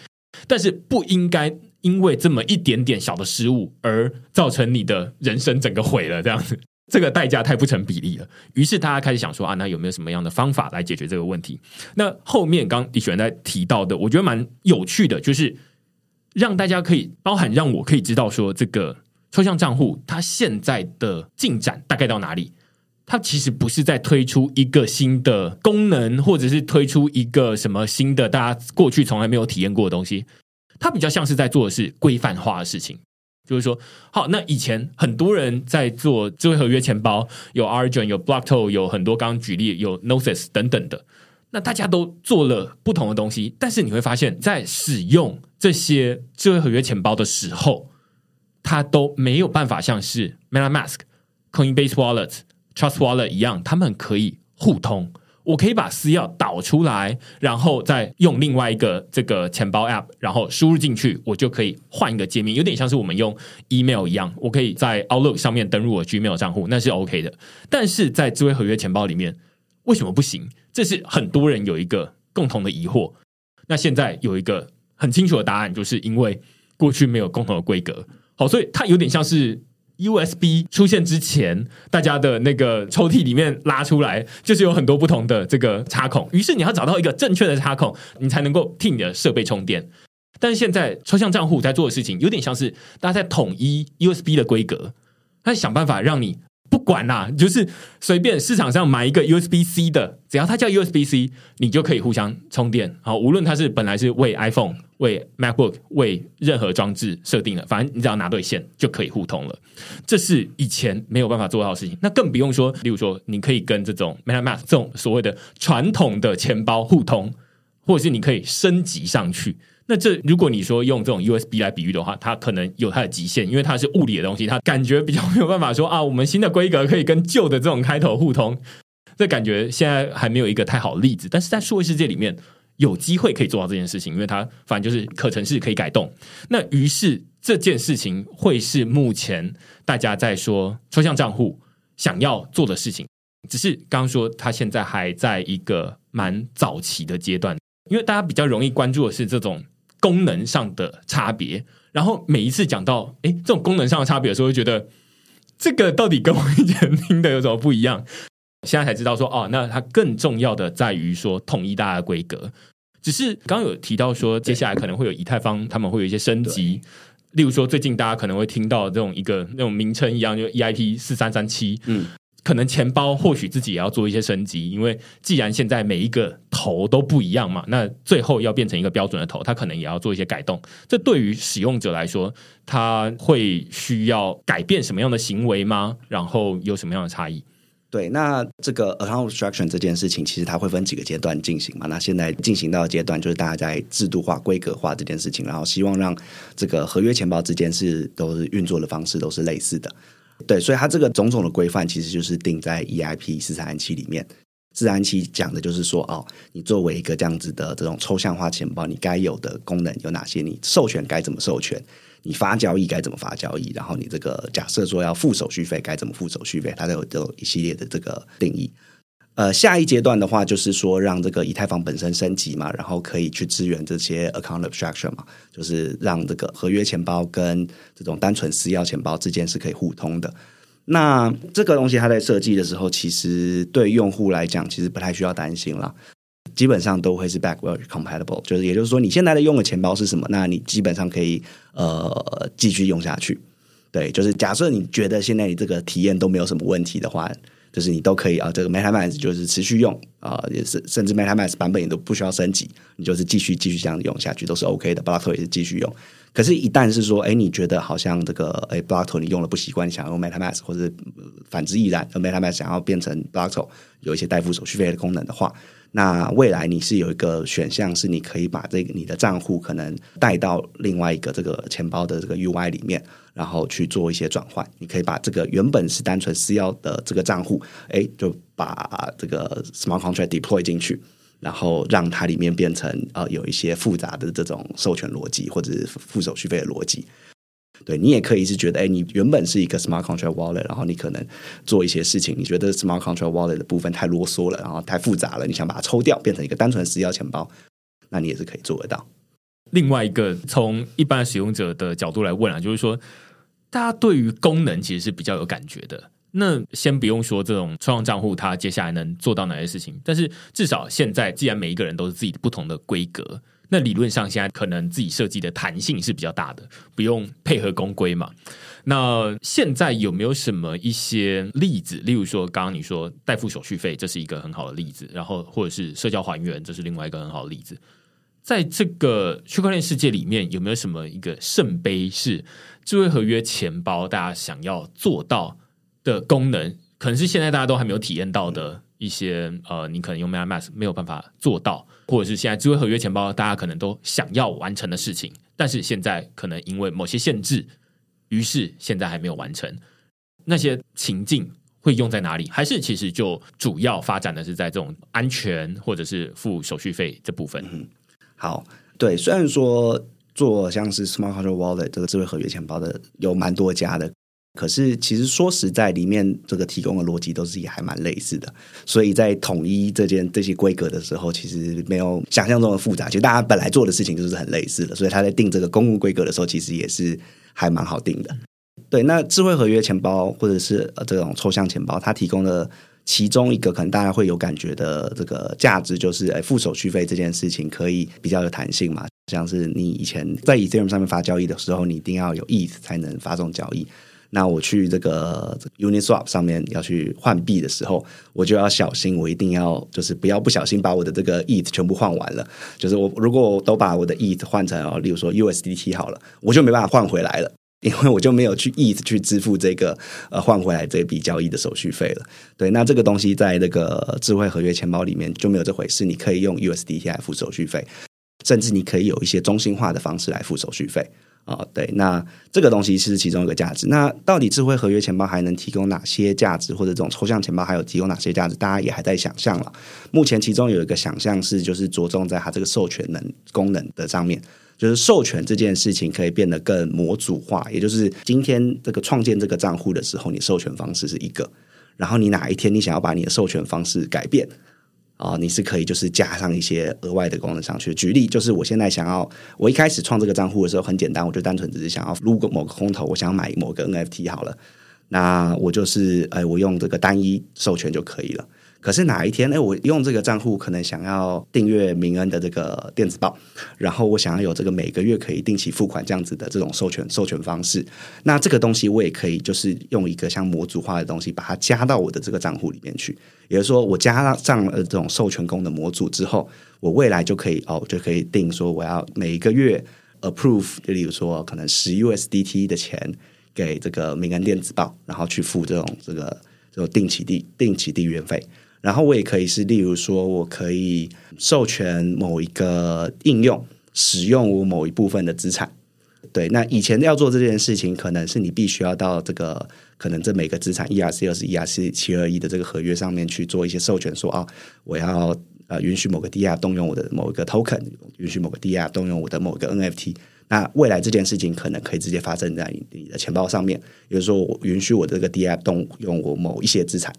[0.46, 6.59] 但是不应该因为这么一点点小的失误而造成你的人生整个毁了，这样子，
[6.92, 8.29] 这个代价太不成比例了。
[8.55, 11.61] 于是大家开始想说啊，那有没有什么样的方法来解决这个问题？
[11.94, 15.57] 那后面刚李璇在提到的，我觉得蛮有趣的，就是
[16.35, 18.96] 让大家可以包含让我可以知道说，这个
[19.31, 22.52] 抽象账户它现在的进展大概到哪里。
[23.06, 30.26] 它其实不是在推出一个新的功能，或者是推出一个什么新的大家过去从来没有体验过的东西。
[30.80, 32.98] 它比较像是在做的是规范化的事情，
[33.48, 33.78] 就是说，
[34.10, 41.06] 好，那以前很多人在做智慧合约钱包，有 Argon，有 Blockto，有很多刚刚举例有 Gnosis 等等的，
[41.52, 47.88] 那大家都做了不同的东西，但是你会发现在使用这些智慧合约钱包的时候，
[48.62, 50.96] 它都没有办法像是 MetaMask、
[51.52, 52.40] Coinbase Wallet、
[52.76, 55.12] Trust Wallet 一样，他们可以互通。
[55.44, 63.36] 我可以把私钥导出来，然后再用另外一个这个钱包 App，然后输入进去，我就可以换一个界面，有点像是我们用
[63.68, 67.32] email 一样，我可以在 Outlook 上面登录我 Gmail 账户，那是 OK 的。
[67.70, 69.36] 但是在智慧合约钱包里面，
[69.84, 70.48] 为什么不行？
[70.72, 73.12] 这是很多人有一个共同的疑惑。
[73.68, 76.40] 那现在有一个很清楚的答案，就是因为
[76.76, 79.62] 过去没有共同的规格，好，所以它有点像是。
[79.98, 86.28] USB 出现之前，大家的那个抽屉里面拉出来，就是有很多不同的这个插孔。
[86.32, 89.88] 于是你要找到一个正确的插孔，你才能够替你的设备充电。
[90.38, 94.92] 但是现在抽象账户在做的事情，有点像是大家在统一 USB 的规格，
[95.42, 96.38] 他想办法让你。
[96.68, 97.68] 不管啦，就是
[98.00, 102.96] 随便市场上买一个 USB C 的，只要它叫 USB C，你就可以互相充电。
[103.00, 109.59] 好，无论它是本来是为 iPhone、为 MacBook、为任何装置设定的，反正你只要拿对线就可以互通了。
[110.07, 111.96] 这是以前没有办法做到的事情。
[112.00, 117.33] 那更不用说，例如说，你可以跟这种 MetaMask 这种所谓的传统的钱包互通，
[117.81, 119.57] 或者是你可以升级上去。
[119.88, 128.61] 那这如果你说用这种 USB 来比喻的话，它可能有它的极限，因为它是物理的东西，它感觉比较没有办法说啊，我们新的规格可以跟旧的这种开头互通。
[129.16, 132.37] 这感觉现在还没有一个太好的例子，但是在数位世界里面
[132.79, 136.12] 有机会可以做到这件事情，因为它反正就是可程式可以改动。
[136.51, 141.61] 那于是这件事情会是目前大家在说抽象账户
[141.96, 143.07] 想要做的事情，
[143.49, 147.57] 只是刚刚说它现在还在一个蛮早期的阶段，
[147.88, 149.62] 因为大家比较容易关注的是这种。
[150.06, 154.86] 功能上的差别，然后每一次讲到哎这种功能上的差别的时候，会觉得
[155.58, 158.04] 这个到底跟我以前听的有什么不一样？
[158.62, 162.52] 现在才知道说哦，那它更重要的在于说统一大家的规格。
[163.02, 166.80] 只是刚有提到说，接下来可能会有以太坊，他们会有一些升级，
[167.32, 172.06] 例如说最近大家可能会听到这种一个那种名称一样，就 EIP 四三三七，嗯。
[172.46, 180.62] 可能钱包或许自己也要做一些升级，因为既然现在每一个头都不一样嘛，那最后要变成一个标准的头，它可能也要做一些改动。
[180.87, 182.32] 这对于使用者来说，
[182.64, 185.96] 他会需要改变什么样的行为吗？
[186.06, 187.42] 然后有什么样的差异？
[187.90, 191.88] 对，那这个 account abstraction 这件事情，其实它会分几个阶段进行嘛？
[191.88, 196.16] 那现在进行到的阶段，就是大家在制度化、规格化这件事情，然后希望让
[196.54, 199.90] 这个合约钱包之间是都是运作的方式都是类似的。
[200.46, 204.27] 对，所以它这个种种的规范，其实就是定在 EIP 四三七里面。
[204.75, 206.22] 四三七讲的就是说，哦，
[206.53, 210.42] 你作为一个这样子的这种抽象化钱包，你该有的功能有哪些？
[210.42, 211.83] 你授权该怎么授权？
[212.22, 213.72] 你发交易该怎么发交易？
[213.72, 216.75] 然后你这个假设说要付手续费，该怎么付手续费？
[216.77, 218.70] 它都有都有一系列的这个定义。
[219.37, 225.22] 呃，下一阶段的话，就是说让这个以太坊本身升级嘛，然后可以去支援这些 account abstraction 嘛，
[225.53, 230.33] 就是让这个合约钱包跟这种单纯私钥钱包之间是可以互通的。
[230.87, 235.94] 那这个东西它在设计的时候，其实对用户来讲，其实不太需要担心了，
[236.55, 241.42] 基本上都会是 backward compatible，就是也就是说，你现在的用的钱包是什么，那你基本上可以
[241.75, 243.38] 呃继续用下去。
[243.90, 247.31] 对，就是假设你觉得现在你这个体验都没有什么问题的话。
[247.72, 255.02] 就是你都可以啊，这个 MetaMask 就是持续用啊，也是甚至 MetaMask 版本也都不需要升级，你就是继续继续这样用下去都是 OK 的。
[255.02, 255.96] Blockto 也是继续用，
[256.33, 260.90] 可是，一旦是说，哎，你觉得好像这个哎 Blockto 你用了不习惯，想用 MetaMask，或者
[261.50, 263.68] 反之亦然，MetaMask 想要变成 Blockto
[264.00, 265.52] 有一些代付手续费的功能的话，
[265.92, 273.02] 那未来你是有一个选项，是你可以把这个你的账户可能带到另外一个这个钱包的这个 UI 里面。
[273.37, 280.99] 然后去做一些转换，你可以把这个原本是单纯私钥的这个账户，哎，就把这个 smart contract deploy 进去，
[281.38, 287.05] 然后让它里面变成呃有一些复杂的这种授权逻辑或者是付手续费的逻辑。
[287.85, 291.27] 对你也可以是觉得，哎，你原本是一个 smart contract wallet，然后你可能
[291.66, 297.46] 做一些事情，你觉得 smart contract wallet 的部分太啰嗦了，然后太复杂了，你想把它抽掉，变成一个单纯私钥钱包，
[298.09, 299.07] 那你也是可以做得到。
[299.72, 302.99] 另外一个从一般使用者的角度来问啊，就是说，
[303.70, 306.11] 大家对于功能其实是比较有感觉的。
[306.38, 318.31] 那先不用说这种创账户，它接下来能做到哪些事情，但是至少现在，既然每一个人都是自己不同的规格，那理论上现在可能自己设计的弹性是比较大的，不用配合公规嘛。
[318.85, 321.96] 那现在有没有什么一些例子？
[322.05, 327.76] 例如说，刚刚你说代付手续费，这是一个很好的例子，然后或者是社交还原，这是另外一个很好的例子。
[328.46, 332.44] 在这个区块链世界里面，有没有什么一个圣杯是
[332.85, 335.59] 智慧合约钱包大家想要做到
[336.04, 336.76] 的功能？
[336.96, 347.66] 可能是现在大家都还没有体验到的一些呃，你可能用 MetaMask 没有办法做到，或者是现在智慧合约钱包大家可能都想要完成的事情，但是现在可能因为某些限制，
[348.28, 349.76] 于是现在还没有完成。
[350.44, 352.48] 那些情境会用在哪里？
[352.48, 357.88] 还是其实就主要发展的是在这种安全或者是付手续费这部分？
[358.37, 358.64] 好，
[358.99, 360.01] 对，虽然说
[360.35, 364.12] 做像是 Smart Contract Wallet 这个智慧合约钱包的有蛮多家的，
[364.59, 368.53] 可是其实说实在，里面这个提供的逻辑都是也还蛮类似的，
[368.85, 373.07] 所以在统一这件这些规格的时候，其实没有想象中的复杂。
[373.07, 377.18] 其实大家本来做的事情就是很类似的，所以他在定这个公共规格的时候，其实也是
[377.55, 378.37] 还蛮好定的。
[378.90, 382.68] 对，那智慧合约钱包或者是这种抽象钱包，它提供的。
[383.06, 389.06] 其中一个可能大家会有感觉的这个价值，就是哎，付手续费这件事情可以比较有弹性嘛。
[389.30, 393.86] 像是你以前在 Ethereum 上面发交易的时候，你一定要有 ETH 才能发送交易。
[394.30, 402.46] 那我去这个 Uniswap 上面要去换币的时候，我就要小心，我一定要就是不要不小心把我的这个 ETH 全部换完了。
[402.76, 407.52] 就是我如果我都把我的 ETH 换成哦，例如说 USDT 好了，我就没办法换回来了。
[407.80, 409.96] 因为我就没有去 ETH 去支付这个
[410.30, 412.26] 呃换回来这笔交易的手续费了。
[412.56, 416.04] 对，那这个东西在那个智慧合约钱包里面就没有这回事。
[416.04, 417.86] 你可以用 USDT 来付手续费，
[418.44, 421.06] 甚至你可以有一些中心化的方式来付手续费
[421.44, 421.64] 啊。
[421.74, 423.86] 对，那这个东西是其中一个价值。
[423.88, 428.56] 那到底智慧合约钱包还能提供哪些价值，或者这种抽象钱包还有提供哪些价值？
[428.56, 429.70] 大家也还在想象了。
[430.10, 434.40] 目前其中有一个想象是，就是着重在它这个授权能功能的上面。
[434.76, 441.50] 就是授权这件事情可以变得更模组化，也就是今天这个创建这个账户的时候，你授权方式是一个，
[441.96, 444.46] 然后你哪一天你想要把你的授权方式改变
[445.16, 447.94] 啊，你是可以就是加上一些额外的功能上去。
[447.94, 454.54] 举例就是我现在想要，我一开始创这个账户的时候很简单，我就单纯只是想要撸个某个空头，我想买某个 NFT 好了，
[455.08, 458.46] 那我就是哎，我用这个单一授权就可以了。
[458.87, 463.37] 可是哪一天，哎，我用这个账户可能想要订阅明恩的这个电子报，
[463.77, 467.85] 然后我想要有这个每个月可以定期付款这样子的这种授权授权方式，
[468.22, 473.18] 那这个东西我也可以就是用一个像模组化的东西把它加到我的这个账户里面去。
[473.49, 479.85] 也就是说，我加上了这种授权功能模组之后，我未来就可以哦，就可以定说我要每一个月
[480.20, 483.12] approve，就例如说可能十 USDT 的钱
[483.53, 488.40] 给这个明恩电子报，然后去付这种这个这种定期定定期订阅费。
[488.87, 495.68] 然后我也可以是，例如说，我可以授权某一个应用使用我某一部分的资产。
[496.33, 499.68] 对，那以前要做这件事情，可能是你必须要到这个
[499.99, 504.46] 可能这每个资产 ERC 二是 ERC 七二一的这个合约上面去做一些授权，说啊，
[504.85, 507.83] 我要呃允许某个 D R 动用我的某一个 token，
[508.18, 510.14] 允许某个 D R 动用我的某一个 NFT。
[510.46, 517.12] 那未来这件事情可能可以直接发生在你的钱包上面，比如说我允许我这个 D R 动用我某一些资产。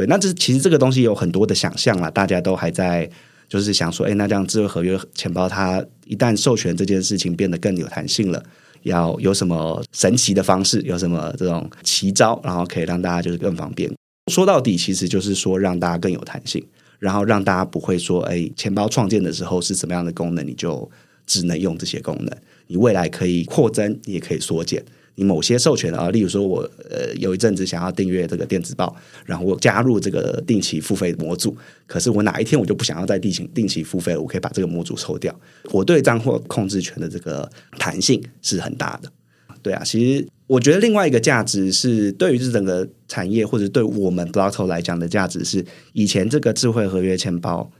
[0.00, 3.06] 对，那这其实这个东西有很多的想象啦，大家都还在
[3.50, 8.42] 就是想说，哎，那这样智慧合约钱包它一旦授权这件事情变得更有弹性了，
[8.84, 13.92] 要有什么神奇的方式，有什么这种奇招，然后可以让大家就是更方便。
[14.32, 16.66] 说到底，其实就是说让大家更有弹性，
[16.98, 20.90] 然后让大家不会说，哎，钱包创建的时候是什么样的功能，你就
[21.26, 22.34] 只能用这些功能，
[22.68, 24.82] 你未来可以扩增，你也可以缩减。
[25.14, 28.94] 你某些授权啊，例如说我呃有一阵子想要订阅这个电子报，
[29.26, 35.34] 然后我加入这个定期付费模组，可是我哪一天我就不想要再定期定期付费了，我可以把这个模组抽掉。
[35.72, 39.10] 我对账户控制权的这个弹性是很大的。
[39.62, 47.70] 对啊，其实我觉得另外一个价值是对于这整个产业或者对我们 Blockto 来讲的价值是，以前这个智慧合约钱包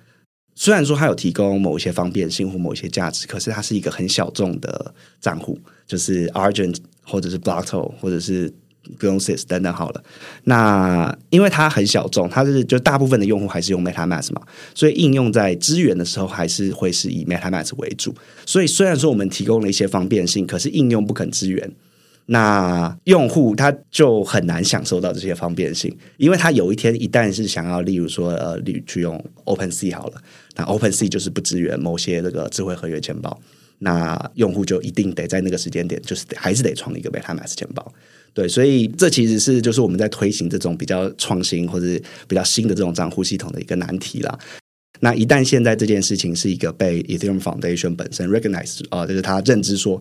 [0.55, 6.77] 虽然说它有提供某一些方便性或某一些价值，可是它是一个很小众的账户，就是 Argent。
[7.03, 8.49] 或者是 Blockto，或者是
[8.97, 10.05] g o n s y s 等等好了。
[10.45, 14.43] 那因为它很小众，它是就大部分的用户还是用 MetaMask 嘛，
[14.77, 18.15] 所以应用在支援的时候还是会是以 MetaMask 为主。
[18.47, 21.69] 所以虽然说我们提供了一些方便性，可是应用不肯支援，
[22.33, 25.93] 那用户他就很难享受到这些方便性。
[26.17, 30.23] 因为他有一天一旦是想要，例如说呃，你去用 OpenSea 好了，
[30.55, 33.37] 那 OpenSea 就是不支援某些这个智慧合约钱包。
[33.81, 37.93] 那用户就一定得在那个时间点，就是还是得创一个 MetaMask 钱包。
[38.33, 41.87] 对，所以这其实是就是我们在推行这种比较创新或者
[42.29, 44.39] 比较新的这种账户系统的一个难题啦。
[45.01, 50.01] 那一旦现在这件事情是一个被 Ethereum Foundation 本身 recognize 啊，就是他认知说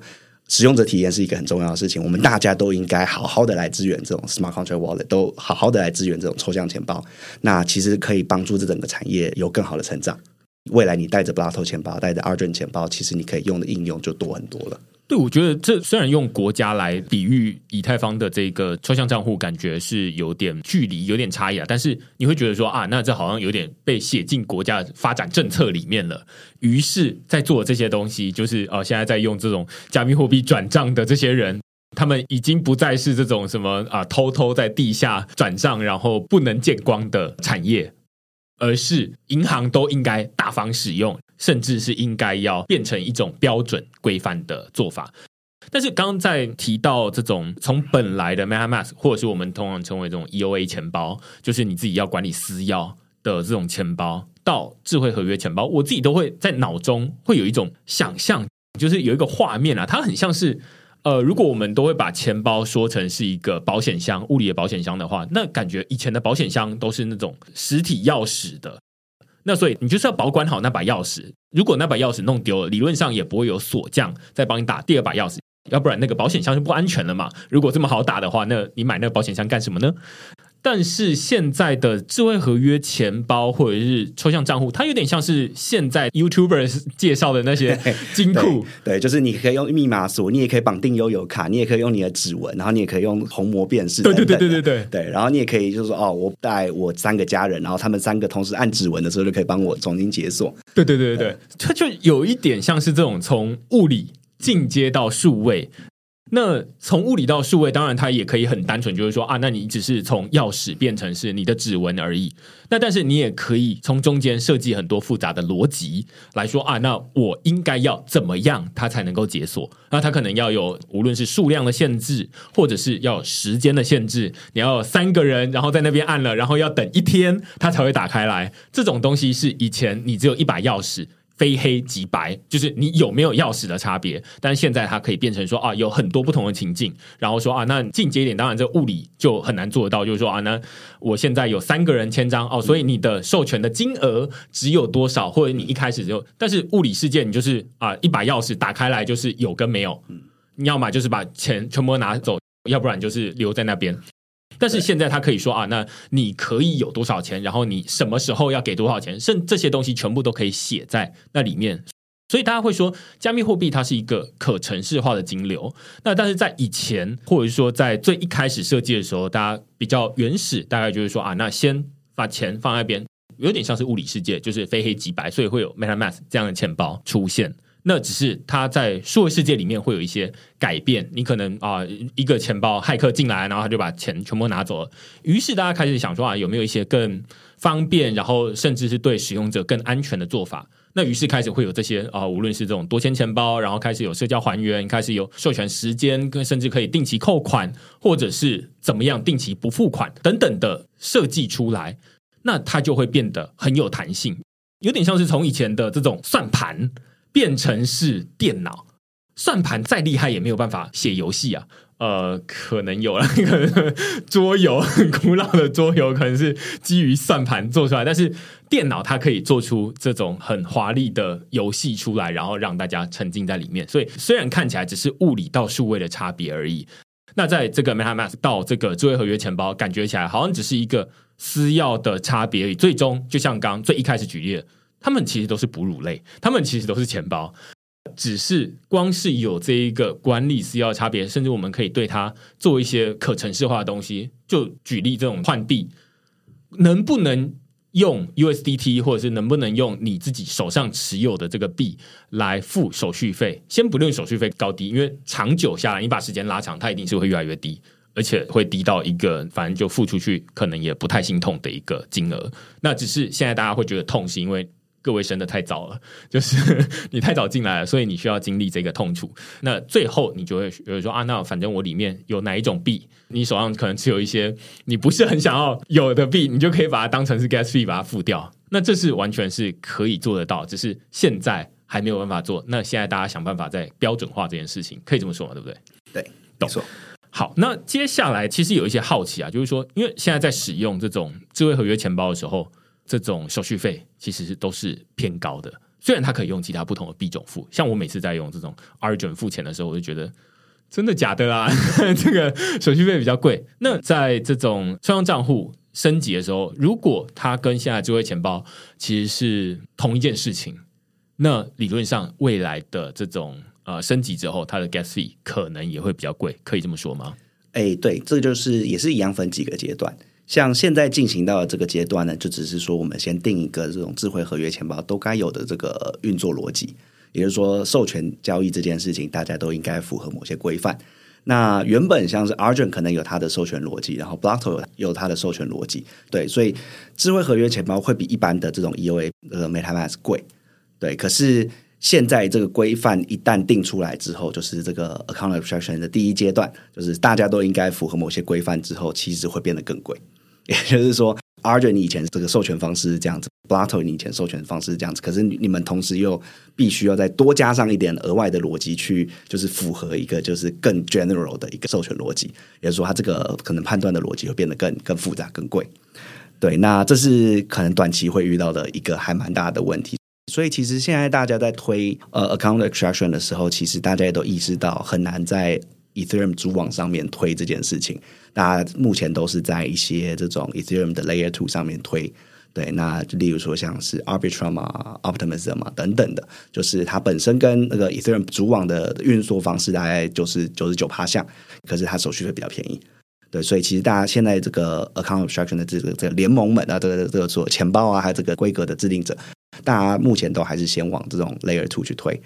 [0.49, 7.03] 使用者体验是一个很重要的事情，我们大家都应该好好的来支援这种 Smart Contract Wallet，都好好的来支援这种抽象钱包。
[7.41, 10.19] 那其实可以帮助这整个产业有更好的成长。
[10.71, 14.79] 未来你带着 Blato 钱包，带着 Argent 钱包，其实你可以用的应用就多很多了。
[15.09, 21.65] 对，我觉得这虽然用国家来比喻以太坊的这个抽象账户，感觉是有点距离、有点差异啊。
[21.67, 26.23] 但是你会觉得说啊，那这好像有点被写进国家发展政策里面了。
[26.59, 31.59] 于是，在做这些东西，就是哦，现在在用这种加密货币转账的这些人，
[31.97, 37.91] 他们已经不再是这种什么啊，偷偷在地下转账，然后不能见光的产业。
[38.61, 45.11] 而是银行都应该大方使用，甚至是应该要变成一种标准规范的做法。
[45.71, 58.47] 但是刚刚在提到这种从本来的 MetaMask，或者是我们通常称为这种 EOA 钱包，就是你自己要管理私钥的这种钱包，到智慧合约钱包，我自己都会在脑中会有一种想象，
[58.79, 60.59] 就是有一个画面啊，它很像是。
[61.03, 68.81] 呃，如果我们都会把钱包说成是一个保险箱，物理的保险箱的话，那感觉以前的保险箱都是那种实体钥匙的。
[69.49, 75.39] 那所以你就是要保管好那把钥匙，如果那把钥匙弄丢了，理论上也不会有锁匠再帮你打第二把钥匙，
[75.71, 77.27] 要不然那个保险箱就不安全了嘛。
[77.49, 79.91] 如果这么好打的话，那你买那个保险箱干什么呢？
[80.61, 87.79] 但是现在的智慧合约钱包或者是抽象账户，它有点像是现在 YouTuber 介绍的那些
[88.13, 88.65] 金库。
[88.83, 94.01] 对，就是你可以用密码锁，你也可以绑定悠游卡，你也可以用你的指纹，然后你也可以用虹膜辨识。
[94.01, 95.09] 对对对对对对对。
[95.09, 100.53] 然后你也可以就是说，哦，我带我三个家人，然后他们三个同时按指纹的时候，就可以帮我重新解锁。
[100.75, 104.07] 对对对对对，它就有一点像是这种从物理
[104.37, 105.69] 进阶到数位。
[106.31, 112.33] 那从物理到数位，当然它也可以很单纯，就是说啊，那你只是从钥匙变成是你的指纹而已。
[112.71, 116.05] 那但是你也可以从中间设计很多复杂的逻辑
[116.35, 119.67] 来说啊，那我应该要怎么样它才能够解锁？
[119.89, 124.31] 那它可能要有无论是数量的限制，或者是要时间的限制。
[124.53, 128.53] 你要三个人，然后在那边按了，然后要等一天，它才会打开来。
[128.71, 131.07] 这种东西是以前你只有一把钥匙。
[131.39, 134.21] 非黑即白，就是你有没有钥匙的差别。
[134.39, 140.05] 但是现在它可以变成说啊，有很多不同的情境，然后说啊，那进阶一点，当然这物理就很难做得到。
[140.05, 140.59] 就是说啊，那
[140.99, 150.03] 我现在有三个人签章哦，所以你的授权的金额只有多少，或者你一开始就，但是物理世界你就是啊，一把钥匙打开来就是有跟没有，
[150.55, 152.37] 你要么就是把钱全部拿走，
[152.69, 153.97] 要不然就是留在那边。
[154.59, 161.83] 但是现在他可以说啊，那你可以有多少钱，然后你什么时候要给多少钱，甚这些东西全部都可以写在那里面。
[162.27, 165.73] 所以大家会说，加密货币它是一个可程式化的金流。
[166.03, 171.83] 那但是在以前，或者是说在最一开始设计的时候，大家比较原始，大概就是说啊，那先
[172.13, 173.03] 把钱放在边，
[173.37, 177.51] 有点像是物理世界，就是非黑即白，所以会有 MetaMask 这样的钱包出现。
[177.83, 181.79] 那只是它在数位世界里面会有一些改变，你可能啊
[182.15, 184.91] 一个钱包骇客进来，然后他就把钱全部拿走了。
[185.23, 187.23] 于是大家开始想说啊，有没有一些更
[187.57, 190.67] 方便，然后甚至是对使用者更安全的做法？
[190.93, 197.71] 那于是开始会有这些啊，无论是这种多签钱包，然后开始有社交还原，开始有授权时间，跟甚至可以定期扣款，
[198.01, 201.97] 或者是怎么样定期不付款等等的设计出来，
[202.41, 204.37] 那它就会变得很有弹性，
[204.79, 206.91] 有点像是从以前的这种算盘。
[207.31, 208.85] 变成是电脑
[209.35, 211.65] 算盘再厉害也没有办法写游戏啊，
[211.99, 213.25] 呃，可能有了
[214.29, 218.35] 桌游，很古老的桌游可能是基于算盘做出来，但是
[218.69, 223.87] 电脑它可以做出这种很华丽的游戏出来，然后让大家沉浸在里面。
[223.87, 226.85] 所以虽然看起来只是物理到数位的差别而已，
[227.35, 232.75] 那在这个 MetaMask 到这个智慧合约钱包，感觉起来好像只是一个私钥的差别而已。
[232.75, 234.61] 最终就像刚最一开始举例。
[234.99, 237.53] 他们其实都是哺乳类，他们其实都是钱包，
[238.15, 244.29] 只是光是有这一个管理需要差别，甚至我们可以对它做一些可程式化的东西。
[244.47, 245.87] 就举例这种换币，
[246.79, 247.53] 能不能
[247.91, 251.97] 用 USDT，或者是能不能用你自己手上持有的这个币
[252.31, 253.61] 来付手续费？
[253.69, 257.79] 先不论手续费高低，因为长久下来，你把时间拉长，它一定是会越来越低，
[258.15, 262.51] 而且会低到一个反正就付出去可能也不太心痛的一个金额。
[262.81, 264.67] 那只是现在大家会觉得痛，是因为。
[265.01, 269.33] 各位生的太早了，就是 你太早进来了，所以你需要经历这个痛楚。
[269.61, 278.51] 那最后你就会有人说啊，那反正我里面有哪一种币，你手上可能持有一些你不是很想要有的币，你就可以把它当成是 gas fee 把它付掉。
[278.69, 285.53] 那这是完全是可以做得到，只是现在还没有办法做，那现在大家想办法在标准化这件事情，可以这么说嘛？
[285.53, 285.77] 对不对？
[286.13, 286.69] 对，懂。
[287.31, 292.71] 好，那接下来其实有一些好奇啊，就是说，因为现在在使用这种智慧合约钱包的时候，
[293.09, 295.73] 这种手续费其实是都是偏高的。
[295.99, 300.31] 虽然它可以用其他不同的币种付，像我每次在用这种 Argent 付钱的时候，我就觉得
[300.91, 301.67] 真的假的啊？
[302.15, 303.65] 这个手续费比较贵。
[303.79, 308.63] 那在这种双向账户升级的时候，如果它跟现在智慧钱包
[308.99, 310.77] 其实是同一件事情，
[311.37, 317.35] 那理论上未来的这种呃升级之后，它的 gas fee 可能也会比较贵，可以这么说吗？
[317.73, 320.15] 哎，对，这个就是也是一样分几个阶段。
[320.49, 326.95] 像现在进行到的这个阶段呢，就只是说我们先定一个这种智慧合约钱包都该有的这个运作逻辑，
[327.33, 330.97] 也就是说授权交易这件事情，大家都应该符合某些规范。
[331.43, 336.73] 那原本像是 Argent 可能有它的授权逻辑，然后 Blockto 有有它的授权逻辑，对，所以
[337.15, 340.43] 智慧合约钱包会比一般的这种 EOA 呃 MetaMask 贵，
[340.97, 341.69] 对，可是。
[342.01, 350.17] 现在这个规范一旦定出来之后，就是这个 account abstraction 的第一阶段，就是大家都应该符合某些规范之后，其实会变得更贵。
[350.69, 356.39] 也就是说，Argent 以前这个授权方式是这样子 b l a t o 你以前授权方式是这样子，可是你们同时又
[356.75, 362.47] 必须要再多加上一点额外的逻辑去，就是符合一个就是更 general 的一个授权逻辑。
[362.81, 365.87] 也就是说，它这个可能判断的逻辑会变得更更复杂、更贵。
[366.59, 370.17] 对，那这是可能短期会遇到的一个还蛮大的问题。
[370.51, 375.79] 所以，其实现在大家在推呃 account extraction 的时候，其实大家也都意识到很难在
[376.15, 378.19] Ethereum 主网上面推这件事情。
[378.53, 382.31] 大家目前都是在一些这种 Ethereum 的 Layer Two 上面推。
[382.71, 391.45] 对，那例如说像是 Arbitrum 啊、Optimism 啊等等的，就是它本身跟那个 Ethereum 主网的运作方式大概就是九十九趴像，
[391.87, 392.99] 可是它手续费比较便宜。
[393.49, 399.35] 对，所以其实大家现在这个 account Abstraction 的这个这个联盟们啊，这个这个做钱包啊，还有这个规格的制定者。
[399.83, 402.39] 大家目前都还是先往这种 Layer Two 去推。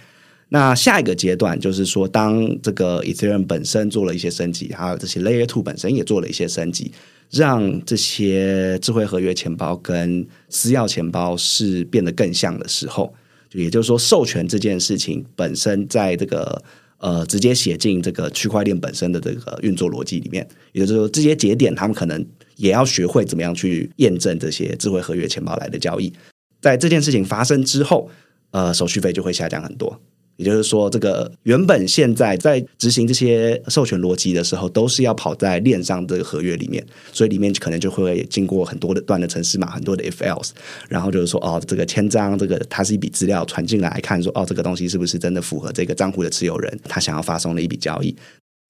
[0.53, 6.91] 那下一个阶段就是说，当这个 Ethereum 本身做了一些升级，还有这些 Layer Two 本身也做了一些升级，
[7.31, 13.11] 让这些智慧合约钱包跟私钥钱包是变得更像的时候，
[13.49, 16.63] 就也就是说，授权这件事情本身在这个
[16.99, 22.23] 呃直接写进这个区块链本身的这个运作逻辑里面，也就是说，这些节点他们可能
[22.57, 26.13] 也要学会怎么样去验证这些智慧合约钱包来的交易。
[26.61, 28.07] 在这件事情发生之后，
[28.51, 29.99] 呃，手续费就会下降很多。
[30.43, 40.49] 也就是说，这个原本现在在执行这些授权逻辑的时候，都是要跑在链上这个合约里面，所以里面可能就会经过很多的段的程式码，很多的 if else，
[40.89, 48.13] 然后就是说，哦，这个签章，这个它是一笔资料传进来，看说，哦，这个东西是不是真的符合这个账户的持有人他想要发送的一笔交易？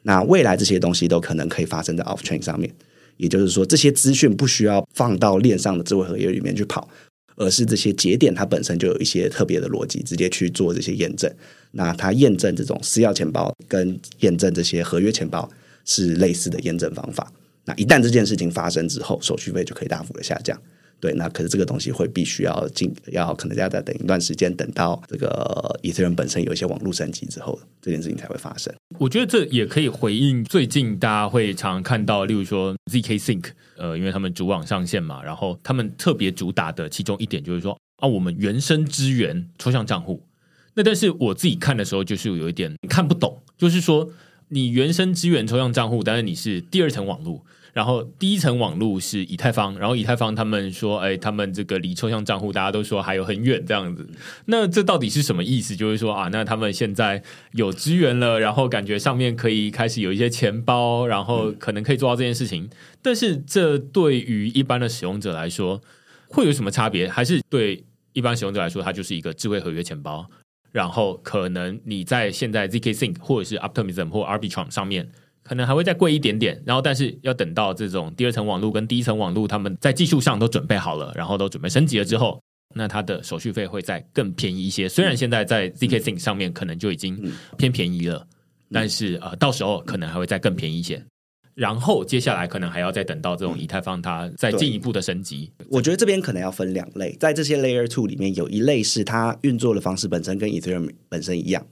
[0.04, 2.72] 那未来这些东西都可能可以发生在 off chain 上面，
[3.18, 6.88] 也就是说，这些资讯不需要放到链上的智慧合约里面去跑。
[7.36, 11.34] 而是这些节点，它本身就有一些特别的逻辑，直接去做这些验证。
[11.72, 15.50] 那它验证这种私钥钱包跟验证这些合约钱包
[15.86, 17.32] 是类似的验证方法。
[17.66, 20.60] 那一旦这件事情发生之后，手续费就可以大幅的下降。
[21.04, 28.74] 对，那可是这个东西会必须要进，要可能要再等一段时间，等到这个以色列本身有一些网络升级之后，这件事情才会发生。
[28.98, 40.24] 我觉得这也可以回应最近大家会常看到，例如说 ZK Sync，呃，因为他们主网上线嘛，然后他们特别主打的其中一点就是说啊，我们原生支援抽象账户。
[40.76, 44.10] 那但是我自己看的时候，就是有一点看不懂，就是说
[44.48, 47.44] 你原生支援抽象账户，但是你是第二层网络。
[47.74, 54.08] 然后第一层网路是以太坊，然后以太坊他们说，哎，他们这个离抽象账户大家都说还有很远这样子。
[54.46, 55.76] 那这到底是什么意思？
[55.76, 62.70] 就是说啊，那他们现在有资源了，然后感觉上面可以开始有一些钱包，然后可能可以做到这件事情。
[63.02, 65.82] 但是这对于一般的使用者来说
[66.28, 67.10] 会有什么差别？
[67.10, 70.30] 还是对一般使用者来说，它就是一个智慧合约钱包？
[70.72, 75.10] 然后可能你在现在 zk sync 或者是 optimism 或 arbitrum 上面。
[75.44, 82.42] 可能还会再贵一点点，然后但是要等到这种第二层网络跟第一层网络他们在技术上都准备好了，然后都准备升级了之后，
[82.76, 84.88] 那它的手续费会再更便宜一些。
[84.88, 88.26] 虽然现在在 zk sync 上面可能就已经偏便宜了，
[88.72, 91.04] 但是呃，到时候可能还会再更便宜一些。
[91.56, 95.52] 然后接下来可能还要再等到这种以太坊它再进一步的升级。
[95.70, 101.64] 我觉得这边可能要分两类，在这些 layer two 里面有一类是它运作的方式本身跟 Ethereum 本身一样。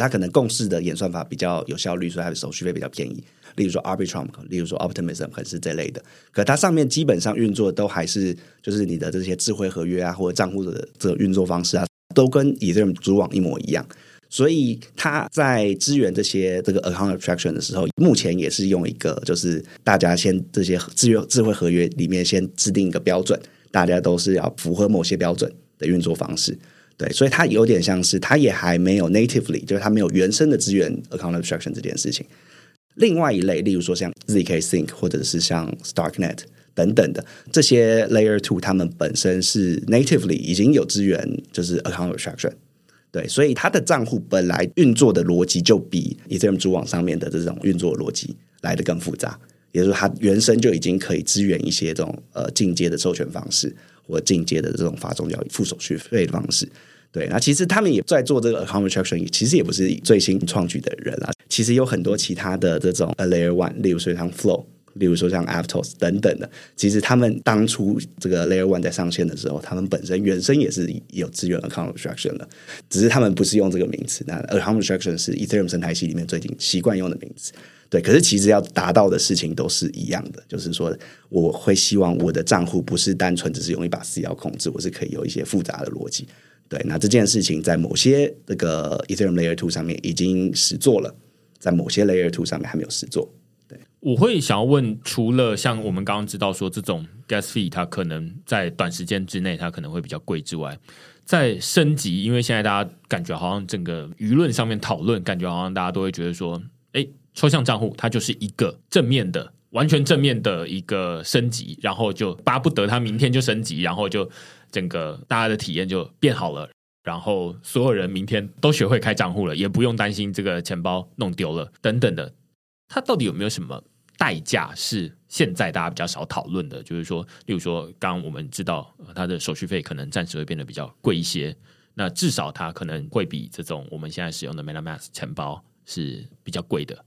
[0.00, 3.22] 它可能共识的演算法比较有效率，所以它的手续费比较便宜。
[3.56, 6.02] 例如说 Arbitrum，例如说 Optimism，可能是这类的。
[6.32, 13.86] 可它上面基本上运作都还是就是你的这些智慧合约啊，或者账户的这运作方式啊，都跟 Ethereum 主网一模一样。
[14.28, 23.38] 所以它在支援这些这个 account abstraction 的时候，目前也是用一个就是大家先这些智慧智慧合约里面先制定一个标准，
[23.70, 26.58] 大家都是要符合某些标准的运作方式。
[26.96, 32.24] 对，所以它有点像是它也还没有 natively，就是它没有原生的资源 account abstraction 这件事情。
[32.94, 36.38] 另外一类，例如说像 zk sync 或者是像 starknet
[36.74, 42.52] 等等的这些 layer two，他们本身是 natively 已经有资源，就是 account abstraction。
[43.10, 49.38] 对，所以它的账户本来运作的逻辑就比 Ethereum 主网上面的这种运作逻辑来的更复杂。
[49.72, 53.74] 也就是说，它原生就已经可以支援一些这种呃进阶的授权方式，
[54.06, 56.68] 或进阶的这种法中交易付手续费的方式。
[57.10, 61.30] 对，那其实他们也在做这个 account abstraction，其实也不是最新创举的人啊。
[61.48, 66.50] 其实有很多其他的这种 layer one，例如说像 Flow，例如说像 Aptos 等等的。
[66.74, 72.48] 其实他们当初这个 layer one 在上线的时候，他们本身原生也是有资源 account abstraction 的，
[72.90, 74.24] 只是他们不是用这个名词。
[74.26, 77.52] 那 account abstraction 是 Ethereum 生态系里面最近习惯用的名词。
[77.90, 80.96] 对，可是其实要达到的事情都是一样的，就是说，
[81.28, 86.26] 我会希望我的账户不是单纯只是用一把私钥控制，我是可以有一些复杂的逻辑。
[86.68, 91.14] 对，那这件事情在某些这个 Ethereum Layer Two 上面已经实做了，
[91.58, 93.32] 在某些 Layer Two 上面还没有实做。
[93.68, 100.76] 对，我会想要问，除了像我们刚刚知道说这种 Gas Fee 它可能在短时间之内它可能会比较贵之外，
[101.24, 106.60] 在升级，因为现在大家感觉好像整个舆论上面讨论，感觉好像大家都会觉得说，
[106.92, 107.06] 哎。
[107.34, 114.28] 抽象账户，它就是一个正面的、完全正面的一个升级，然后就巴不得它明天就升级，然后就
[114.70, 116.70] 整个大家的体验就变好了，
[117.02, 122.32] 然后所有人明天都学会开账户了，也不用担心这个钱包弄丢了等等的。
[122.88, 123.82] 它到底有没有什么
[124.16, 126.82] 代价是现在大家比较少讨论的？
[126.84, 131.56] 就是说，例如说，刚刚我们知道它的手续费可能暂时会变得比较贵一些，
[131.94, 137.04] 那至少它可能会比这种我们现在使用的 MetaMask 钱包是比较贵的。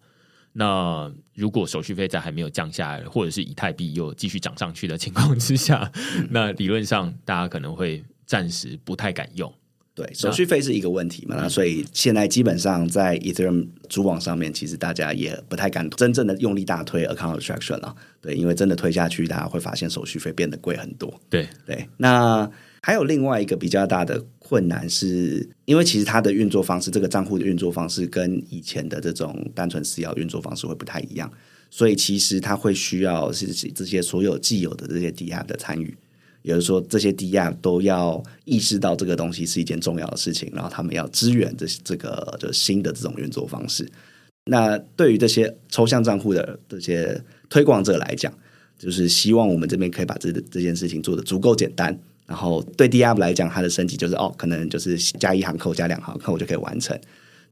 [0.59, 5.91] 那如果手续费在还没有降下来，或者是以太币又继续涨上去的情况之下，
[6.31, 9.53] 那理论上大家可能会暂时不太敢用。
[9.93, 11.35] 对，手续费是一个问题嘛？
[11.37, 17.95] 那所以现在基本上在 Ethereum 主网上面，其实大家也不太敢真正的用力大推 Account Abstraction 了。
[18.19, 21.21] 对，因为真的推下去，大家会发现手续费变得贵很多。
[21.29, 22.49] 对对，那。
[22.87, 31.29] 还有另外一个比较大的困难，是因为其实它的运作方式，这个账户的运作方式跟以前的这种单纯私钥运作方式会不太一样，
[31.69, 35.97] 所以其实它会需要是这些所有既有的这些 D App 的参与，
[36.43, 43.85] 也就是说，这些 D App 都要意识到这个东西是一件重要的事情，然后他们要支援这这个就新的这种运作方式。
[44.45, 48.33] 那对于这些抽象账户的这些推广者来讲，
[48.79, 51.99] 就是希望我们这边可以把这这件事情做的足够简单。
[52.27, 56.99] 然后对 D App 来讲，它的升级就是哦，可能就是加一行扣加两行扣，我就可以完成。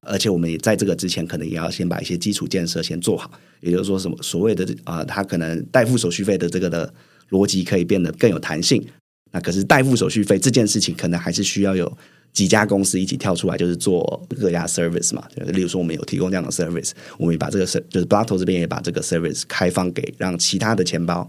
[0.02, 3.32] 而且我们也在这个之前，可能也要先把一些基础建设先做好。
[3.62, 6.94] 也就是说，什么所谓的啊，它可能代付手续费的这个的
[7.30, 8.86] 逻辑可以变得更有弹性。
[9.32, 11.92] 那可是代付手续费这件事情，可能还是需要有
[12.34, 15.24] 几家公司一起跳出来，就是做各家 service 嘛。
[15.36, 21.28] 例如说，我们有提供这样的 service，我们也把这个就是 Block 这边也把这个 service 开放给让其他的钱包。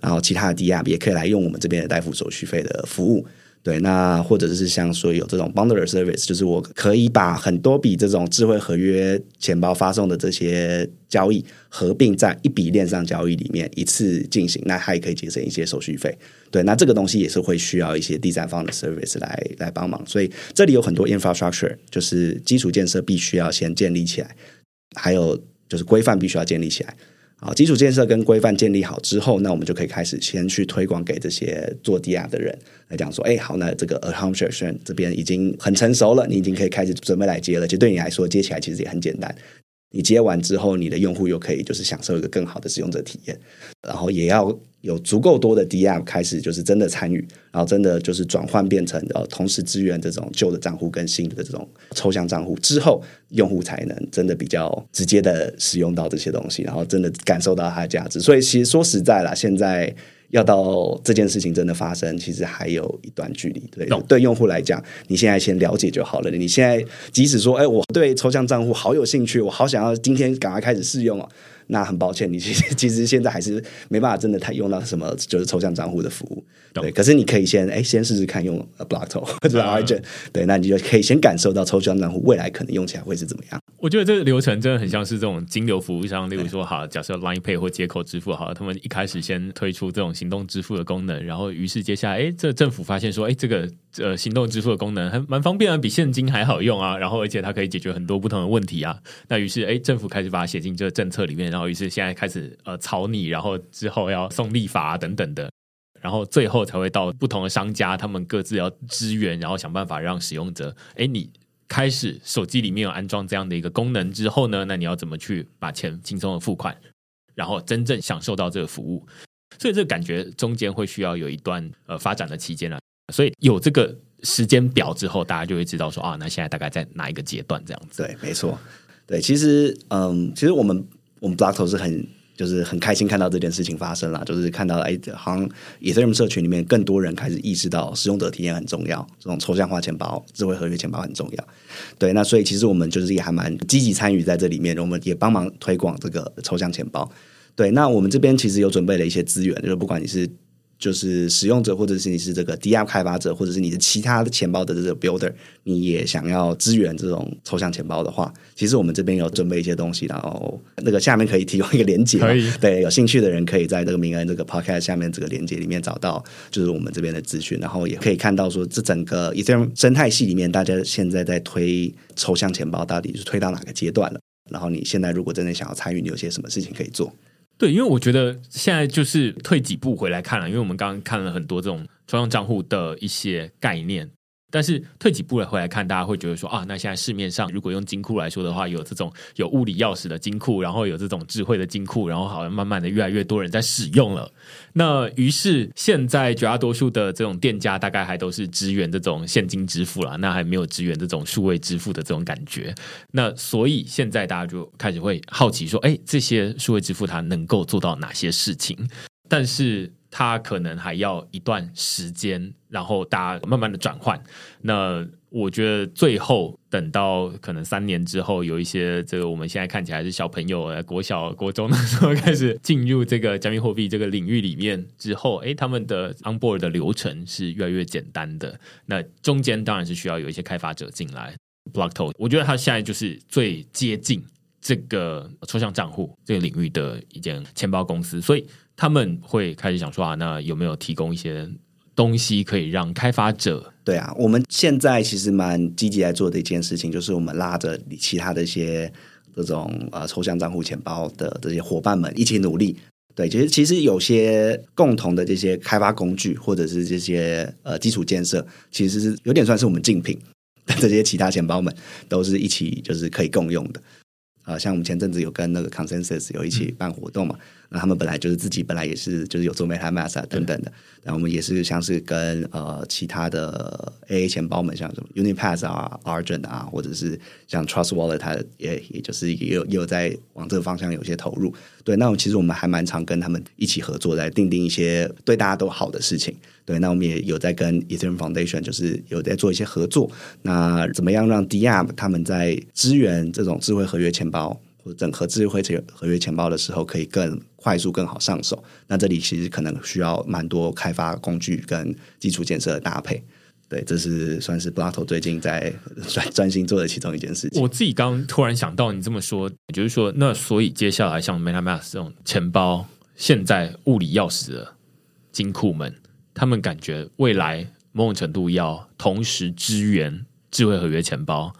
[0.00, 3.26] 然后其他的 DR 也可以来用我们这边的代付手续费的服务，
[3.62, 16.16] 对，那或者是像说有这种 Bundler Service，就是我可以把很多笔这种智慧合约钱包发送的这些交易合并在一笔链上交易里面一次进行，那它也可以节省一些手续费。
[16.50, 24.36] 对，那这个东西也是会需要一些第三方的 service 来来帮忙，所以这里有很多 infrastructure，就是基础建设必须要先建立起来，
[24.94, 25.36] 还有
[25.68, 26.94] 就是规范必须要建立起来。
[27.38, 32.58] 好，基础建设跟规范建立好之后，那我们就可以开始先去推广给这些做 D R 的人
[32.88, 37.66] 来讲说，哎，好，那这个 Accountation 这边已经很成熟了，你已经可以开始准备来接了。
[37.66, 39.34] 其实对你来说，接起来其实也很简单。
[39.90, 43.38] 你接完之后，你的用户又可以就是享受一个更好的使用者体验，
[43.86, 58.20] 然后也要有足够多的 D M 开始就是真的参与，然后真的就是转换变成呃同时支援这种旧的账户跟新的这种抽象账户之后，用户才能真的比较直接的使用到这些东西，然后真的感受到它的价值。
[58.20, 59.94] 所以其实说实在啦，现在。
[60.30, 63.62] 要到这件事情真的发生，其实还有一段距离。
[63.70, 66.30] 对，对用户来讲，你现在先了解就好了。
[66.30, 71.28] 你现在即使说，哎，我对抽象账户好有兴趣，我好想要今天赶快开始试用哦。
[71.68, 76.44] 那很抱歉，你其实 其实现在还是没办法真的太用到什么就是抽象账户的服务。
[76.72, 80.00] 对，可是你可以先哎先试试看用 Blockto 或者 Origin，
[80.32, 83.60] 对，那你就可以先感受到抽象账户未来可能用起来会是怎么样。
[83.78, 98.98] 我觉得这个流程真的很像是这种金流服务商，例如说，好，假设 Line Pay 或接口支付，好，他们一开始先推出这种行动支付的功能，然后于是接下来，哎，这政府发现说，哎，这个呃行动支付的功能还蛮方便啊，比现金还好用啊，然后而且它可以解决很多不同的问题啊，
[99.28, 105.50] 那于是哎，政府开始把它写进这个政策里面，然后于是现在开始呃草拟，然后之后要送立法啊等等的。
[106.00, 111.28] 然后最后才会到不同的商家，他们各自要支援，然后想办法让使用者，哎，你
[111.68, 116.76] 开始手机里面有安装这样的一个功能之后呢，那你要怎么去把钱轻松的付款，
[117.34, 119.06] 然后真正享受到这个服务？
[119.58, 122.78] 所以这感觉中间会需要有一段呃发展的期间了。
[123.12, 128.02] 所以有这个时间表之后，大家就会知道说啊，那现在大概在哪一个阶段这样子？
[128.02, 128.58] 对，没错。
[129.06, 130.86] 对，其实嗯，其实我们
[131.20, 132.06] 我们 block 头是很
[132.36, 135.48] 就是很开心看到这件事情发生了，就是看到哎，好像
[135.80, 141.44] Ethereum 社群里面更多人开始意识到使用者体验很重要，这种抽象化钱包、智慧合约钱包很重要。
[141.98, 147.10] 对，那所以其实我们就是也还蛮积极参与在这里面，我们也帮忙推广这个抽象钱包。
[147.54, 150.28] 对，那我们这边其实有准备了一些资源，就是不管你是。
[150.78, 155.32] 就是使用者，或者是你是这个 DApp 开发者，或者是你的其他的钱包的这个 builder，
[155.64, 162.50] 你也想要支援这种抽象钱包的话，其实我们这边有准备一些东西，然后那个下面可以提供一个连接，可以。
[162.60, 174.20] 对有兴趣的人可以在这个名恩这个 podcast 下面这个连接里面找到，就是我们这边的资讯，然后也可以看到说这整个 Ethereum 生态系里面，大家现在在推抽象钱包到底是推到哪个阶段了，
[174.50, 177.12] 然后你现在如果真的想要参与，你有些什么事情可以做？
[177.58, 184.10] 对，因为我觉得现在就是退几步回来看了，因为我们刚刚看了很多这种专用账户的一些概念。
[184.56, 194.32] 但是退几步来回来看，大家会觉得说啊，那现在市面上如果用金库来说的话，有这种有物理钥匙的金库，然后有这种智慧的金库，然后好像慢慢的越来越多人在使用了。
[194.72, 202.74] 那于是现在绝大多数的这种店家大概还都是支援这种现金支付了，那还没有支援这种数位支付的这种感觉。
[203.10, 208.88] 那所以现在大家就开始会好奇说，哎，这些数位支付它能够做到哪些事情？
[209.28, 209.92] 但是。
[210.18, 214.18] 它可能还要一段时间，然后大家慢慢的转换。
[214.62, 228.58] 那我觉得最后等到可能三年之后，有一些这个我们现在看起来是小朋友，国小、国中的时候开始进入这个加密货币这个领域里面之后， 哎，他们的 onboard 的流程是越来越简单的。
[228.86, 231.36] 那中间当然是需要有一些开发者进来。
[231.74, 234.24] Blockto，我觉得它现在就是最接近
[234.62, 238.46] 这个抽象账户这个领域的一间钱包公司，所以。
[238.76, 241.48] 他们会开始想说啊，那有没有提供一些
[241.94, 243.72] 东西可以让开发者？
[243.82, 248.92] 对啊，我们现在其实蛮积极来做的一件事情，就是我们拉着其他的一些
[249.34, 252.76] 这种呃抽象账户钱包的这些伙伴们一起努力。
[253.14, 260.18] 对，其实其实有些共同的这些开发工具或者是这些呃基础建设，其实是有点算是我们竞品，
[260.66, 261.74] 但这些其他钱包们
[262.08, 263.80] 都是一起就是可以共用的。
[264.46, 267.36] 呃，像我们前阵子有跟那个 Consensus 有一起办活动嘛。
[267.68, 270.72] 那他们本来就是自己本来也是就是有做 MetaMask 啊等等的，
[271.02, 277.18] 然后我们也是像是跟呃其他的 AA 钱包们，像什么 Unipass 啊、Argent 啊，或者是
[277.48, 281.52] 像 Trust Wallet，它也也就是也有也有在往这个方向有些投入。
[281.82, 286.32] 对，那其实我们还蛮常跟他们一起合作，来定定一些对大家都好的事情。
[286.66, 290.10] 对，那我们也有在跟 Ethereum Foundation，就是有在做一些合作。
[290.42, 294.60] 那怎么样让 d a p 他们在支援这种智慧合约钱包？
[294.84, 298.62] 或整合智慧合合约钱包的时候，可以更快速、更好上手。
[298.86, 303.20] 那这里其实可能需要蛮多开发工具跟基础建设的搭配。
[303.68, 305.74] 对，这是算是 Blato 最近在
[306.06, 307.60] 专专心做的其中一件事情。
[307.60, 312.86] 我自己刚突然想到，你这么说，就是说，那所以接下来像 MetaMask 这种钱包，
[313.16, 314.74] 现在物理钥匙的
[315.32, 315.92] 金库们，
[316.36, 321.52] 他们感觉未来某种程度要同时支援智慧合约钱包。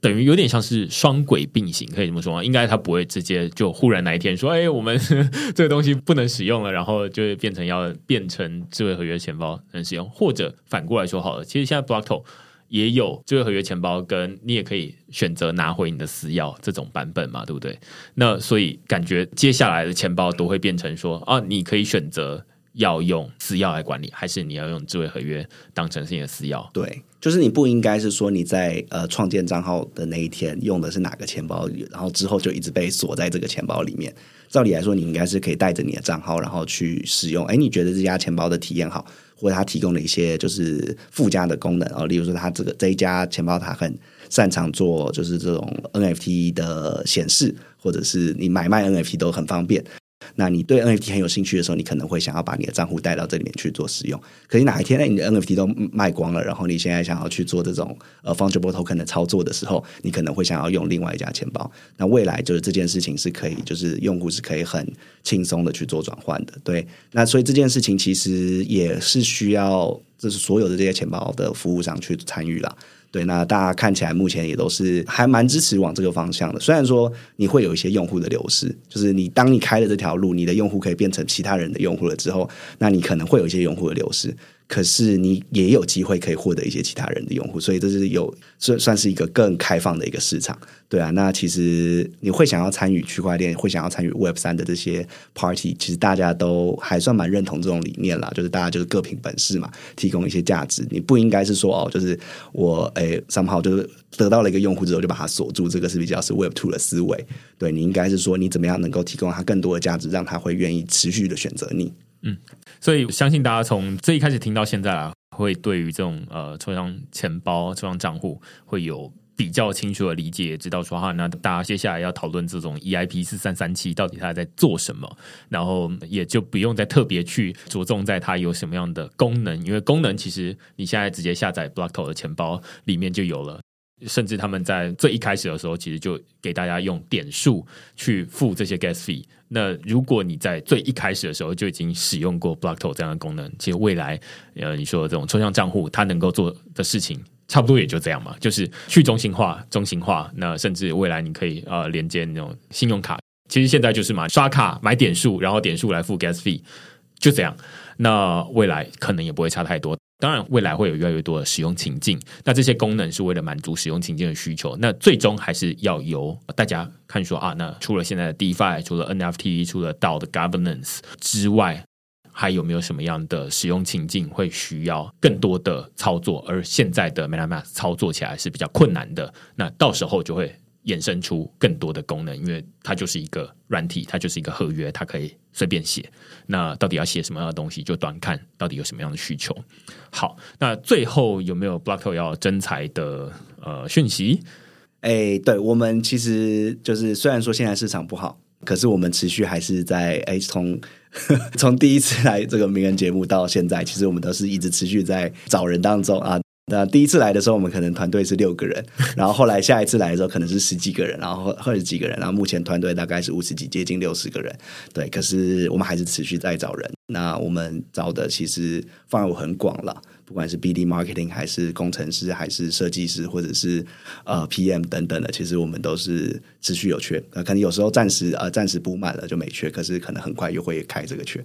[0.00, 2.44] 等于有点像是双轨并行，可以这么说吗？
[2.44, 4.96] 应该它不会直接就忽然哪一天说，哎，我们
[5.56, 12.22] 这个东西不能使用了，然后就变成要变成智慧合约钱包能使用，或者反过来说好了，其实现在 Blockto
[12.68, 17.76] 也有智慧合约钱包，跟你也可以选择拿回你的私钥这种版本嘛，对不对？
[18.14, 22.46] 那所以感觉接下来的钱包都会变成说，啊，你可以选择。
[22.74, 26.70] 要用私钥来管理，还是你要用智慧合约当成是你的私钥？
[26.72, 34.14] 对，就是你不应该是说你在呃创建账号的那一天用的是哪个钱包，然后之后就一直被锁在这个钱包里面。
[34.48, 37.44] 照理来说，你应该是可以带着你的账号，然后去使用。
[37.44, 39.04] 哎，你觉得这家钱包的体验好，
[39.36, 42.06] 或者它提供了一些就是附加的功能啊？
[42.06, 43.94] 例如说，它这个这一家钱包它很
[44.30, 49.84] 擅长做就是这种 NFT 的显示，或者是你买卖 NFT 都很方便。
[50.34, 54.20] 那你对 NFT 很有兴趣的时候，你可能会想要把你的账户带到这里面去做使用。
[54.46, 55.06] 可是哪一天呢？
[55.06, 61.70] 你的 NFT 都卖光了，然后你现在想要去做这种呃 fungible token 的操作的时候，你可能会想要用另外一家钱包。
[61.96, 64.86] 那未来就是这件事情是可以，就是用户是可以很
[65.22, 66.54] 轻松的去做转换的。
[66.64, 69.88] 对，那所以这件事情其实也是需要，
[70.18, 72.76] 就是所有的这些钱包的服务商去参与了。
[73.10, 76.60] 对，那大家看起来目前也都是还蛮支持往这个方向的。
[76.60, 82.48] 虽然说你会有一些用户的流失，就是你当你开了这条路，你的用户可以变成其他人的用户了之后，
[82.78, 84.36] 那你可能会有一些用户的流失。
[84.68, 90.56] 可是你也有机会可以获得一些其他人的用户，所以这是有算算是一个更开放的一个市场，
[90.90, 91.08] 对啊。
[91.10, 100.86] 那其实你会想要参与区块链，会想要参与 Web 三的这些 Party，其实大家都还算蛮认同这种理念啦，就是大家就是各凭本事嘛，提供一些价值。
[100.90, 102.18] 你不应该是说哦，就是
[102.52, 103.88] 我诶，somehow 就是
[104.18, 107.26] 得到了一个用户之后就把它锁住，这个是比较是 Web two 的思维。
[107.56, 111.90] 对你应该是说你怎么样能够提供他更多的价值，让他会愿意持续的选择你。
[112.22, 112.36] 嗯，
[112.80, 125.16] 所以相信大家从这一开始听到现在啊，会对于这种呃抽象钱包、抽象账户会有比较清楚的理解，知道说哈，那大家接下来要讨论这种 EIP 四三三七到底它在做什么，
[125.48, 133.60] 然后也就不用再特别去着重在它有什么样的功能，因为功能其实你现在直接下载 Blockto 的钱包里面就有了。
[134.06, 139.24] 甚至他们在最一开始的时候，其实就给大家用点数去付这些 gas fee。
[139.48, 144.20] 那如果你在最一开始的时候就已经使用过 Blockto 这样的功能，其实未来
[144.54, 147.18] 呃你说这种抽象账户它能够做的事情，
[147.48, 150.30] 差不多也就这样嘛，就是去中心化、中心化。
[150.36, 153.18] 那甚至未来你可以呃连接那种信用卡，
[153.48, 156.60] 其实现在就是嘛，刷卡买点数，然后点数来付 gas fee，
[157.18, 157.56] 就这样。
[157.96, 159.98] 那未来可能也不会差太多。
[160.20, 162.20] 当然，未来会有越来越多的使用情境。
[162.44, 164.76] 那这些功能是为了满足使用情境的需求。
[164.80, 171.84] 那最终还是要由大家看说啊，那除了现在的 DeFi，除了 NFT，除了 DAO 的 Governance 之外，
[172.32, 176.44] 还有没有什么样的使用情境会需要更多的操作？
[176.48, 179.32] 而现在的 MetaMask 操作起来是比较困难的。
[179.54, 180.54] 那到时候就会。
[180.88, 186.10] 衍生出更多的功能，因为它就是一个软体，它就是一个合约，它可以随便写。
[186.46, 189.54] 那到底要写什么样的东西，就端看到底有什么样的需求。
[190.10, 193.30] 好，那最后有没有 Blockto 要增财的
[193.62, 194.40] 呃讯息？
[195.02, 200.80] 哎，对我们其实就是虽然说现在市场不好，可是我们持续还是在哎从
[201.56, 206.40] 从第一次来这个名人节目到现在，其实我们都是一直持续在找人当中啊。
[206.68, 208.84] 那第一次来的时候，我们可能团队是六个人，
[209.16, 214.54] 然后后来下一次来的时候可能是十几个人，然后二十几个人，然后目前团队大概是五十几，接近六十个人。
[214.92, 216.90] 对，可是我们还是持续在找人。
[217.06, 223.84] 那我们找的其实范围很广了，不管是 BD marketing 还是工程师，还是设计师，或者是
[224.24, 227.18] 呃 PM 等等的，其实我们都是持续有缺。
[227.32, 231.42] 可能有时候暂时呃暂时补满了就没缺，可是可能很快又会开这个缺。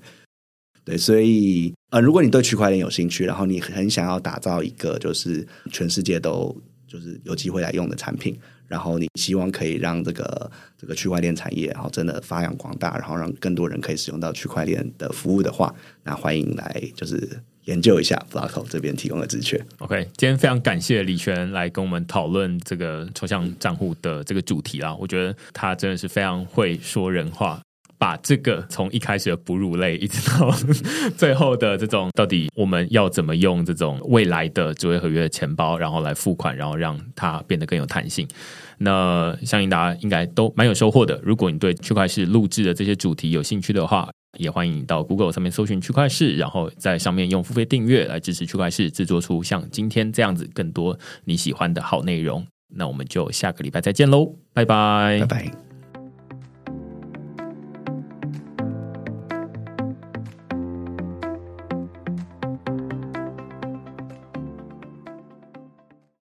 [0.86, 6.56] 对，所以呃，如果你对区块链有兴趣，然后你很想要打造一个就是全世界都
[6.88, 15.74] 就是有机会来用的产品，然后你希望可以让这个这个区块链产业然后真的发扬光大，然后让更多人可以使用到区块链的服务的话，
[16.04, 19.58] 那欢迎来就是研究一下 blocko 这边提供的资讯。
[19.78, 27.62] OK，今天非常感谢李泉来跟我们讨论这个抽象账户的这个主题啊，我觉得他真的是非常会说人话。
[28.04, 30.52] 把这个从一开始的哺乳类，一直到
[31.16, 38.28] 最后的这种，到底我们要怎么用这种未来的智慧合约的钱包，然后来付款，然后让它变得更有弹性？
[38.80, 41.18] 那相信大家应该都蛮有收获的。
[41.24, 52.46] 如果你对区块市录制的这些主题有兴趣的话，也欢迎你到 Google 上面搜寻区块市，然后在上面用付费订阅来支持区块市制作出像今天这样子更多你喜欢的好内容。
[52.76, 55.73] 那我们就下个礼拜再见喽，拜拜，拜拜。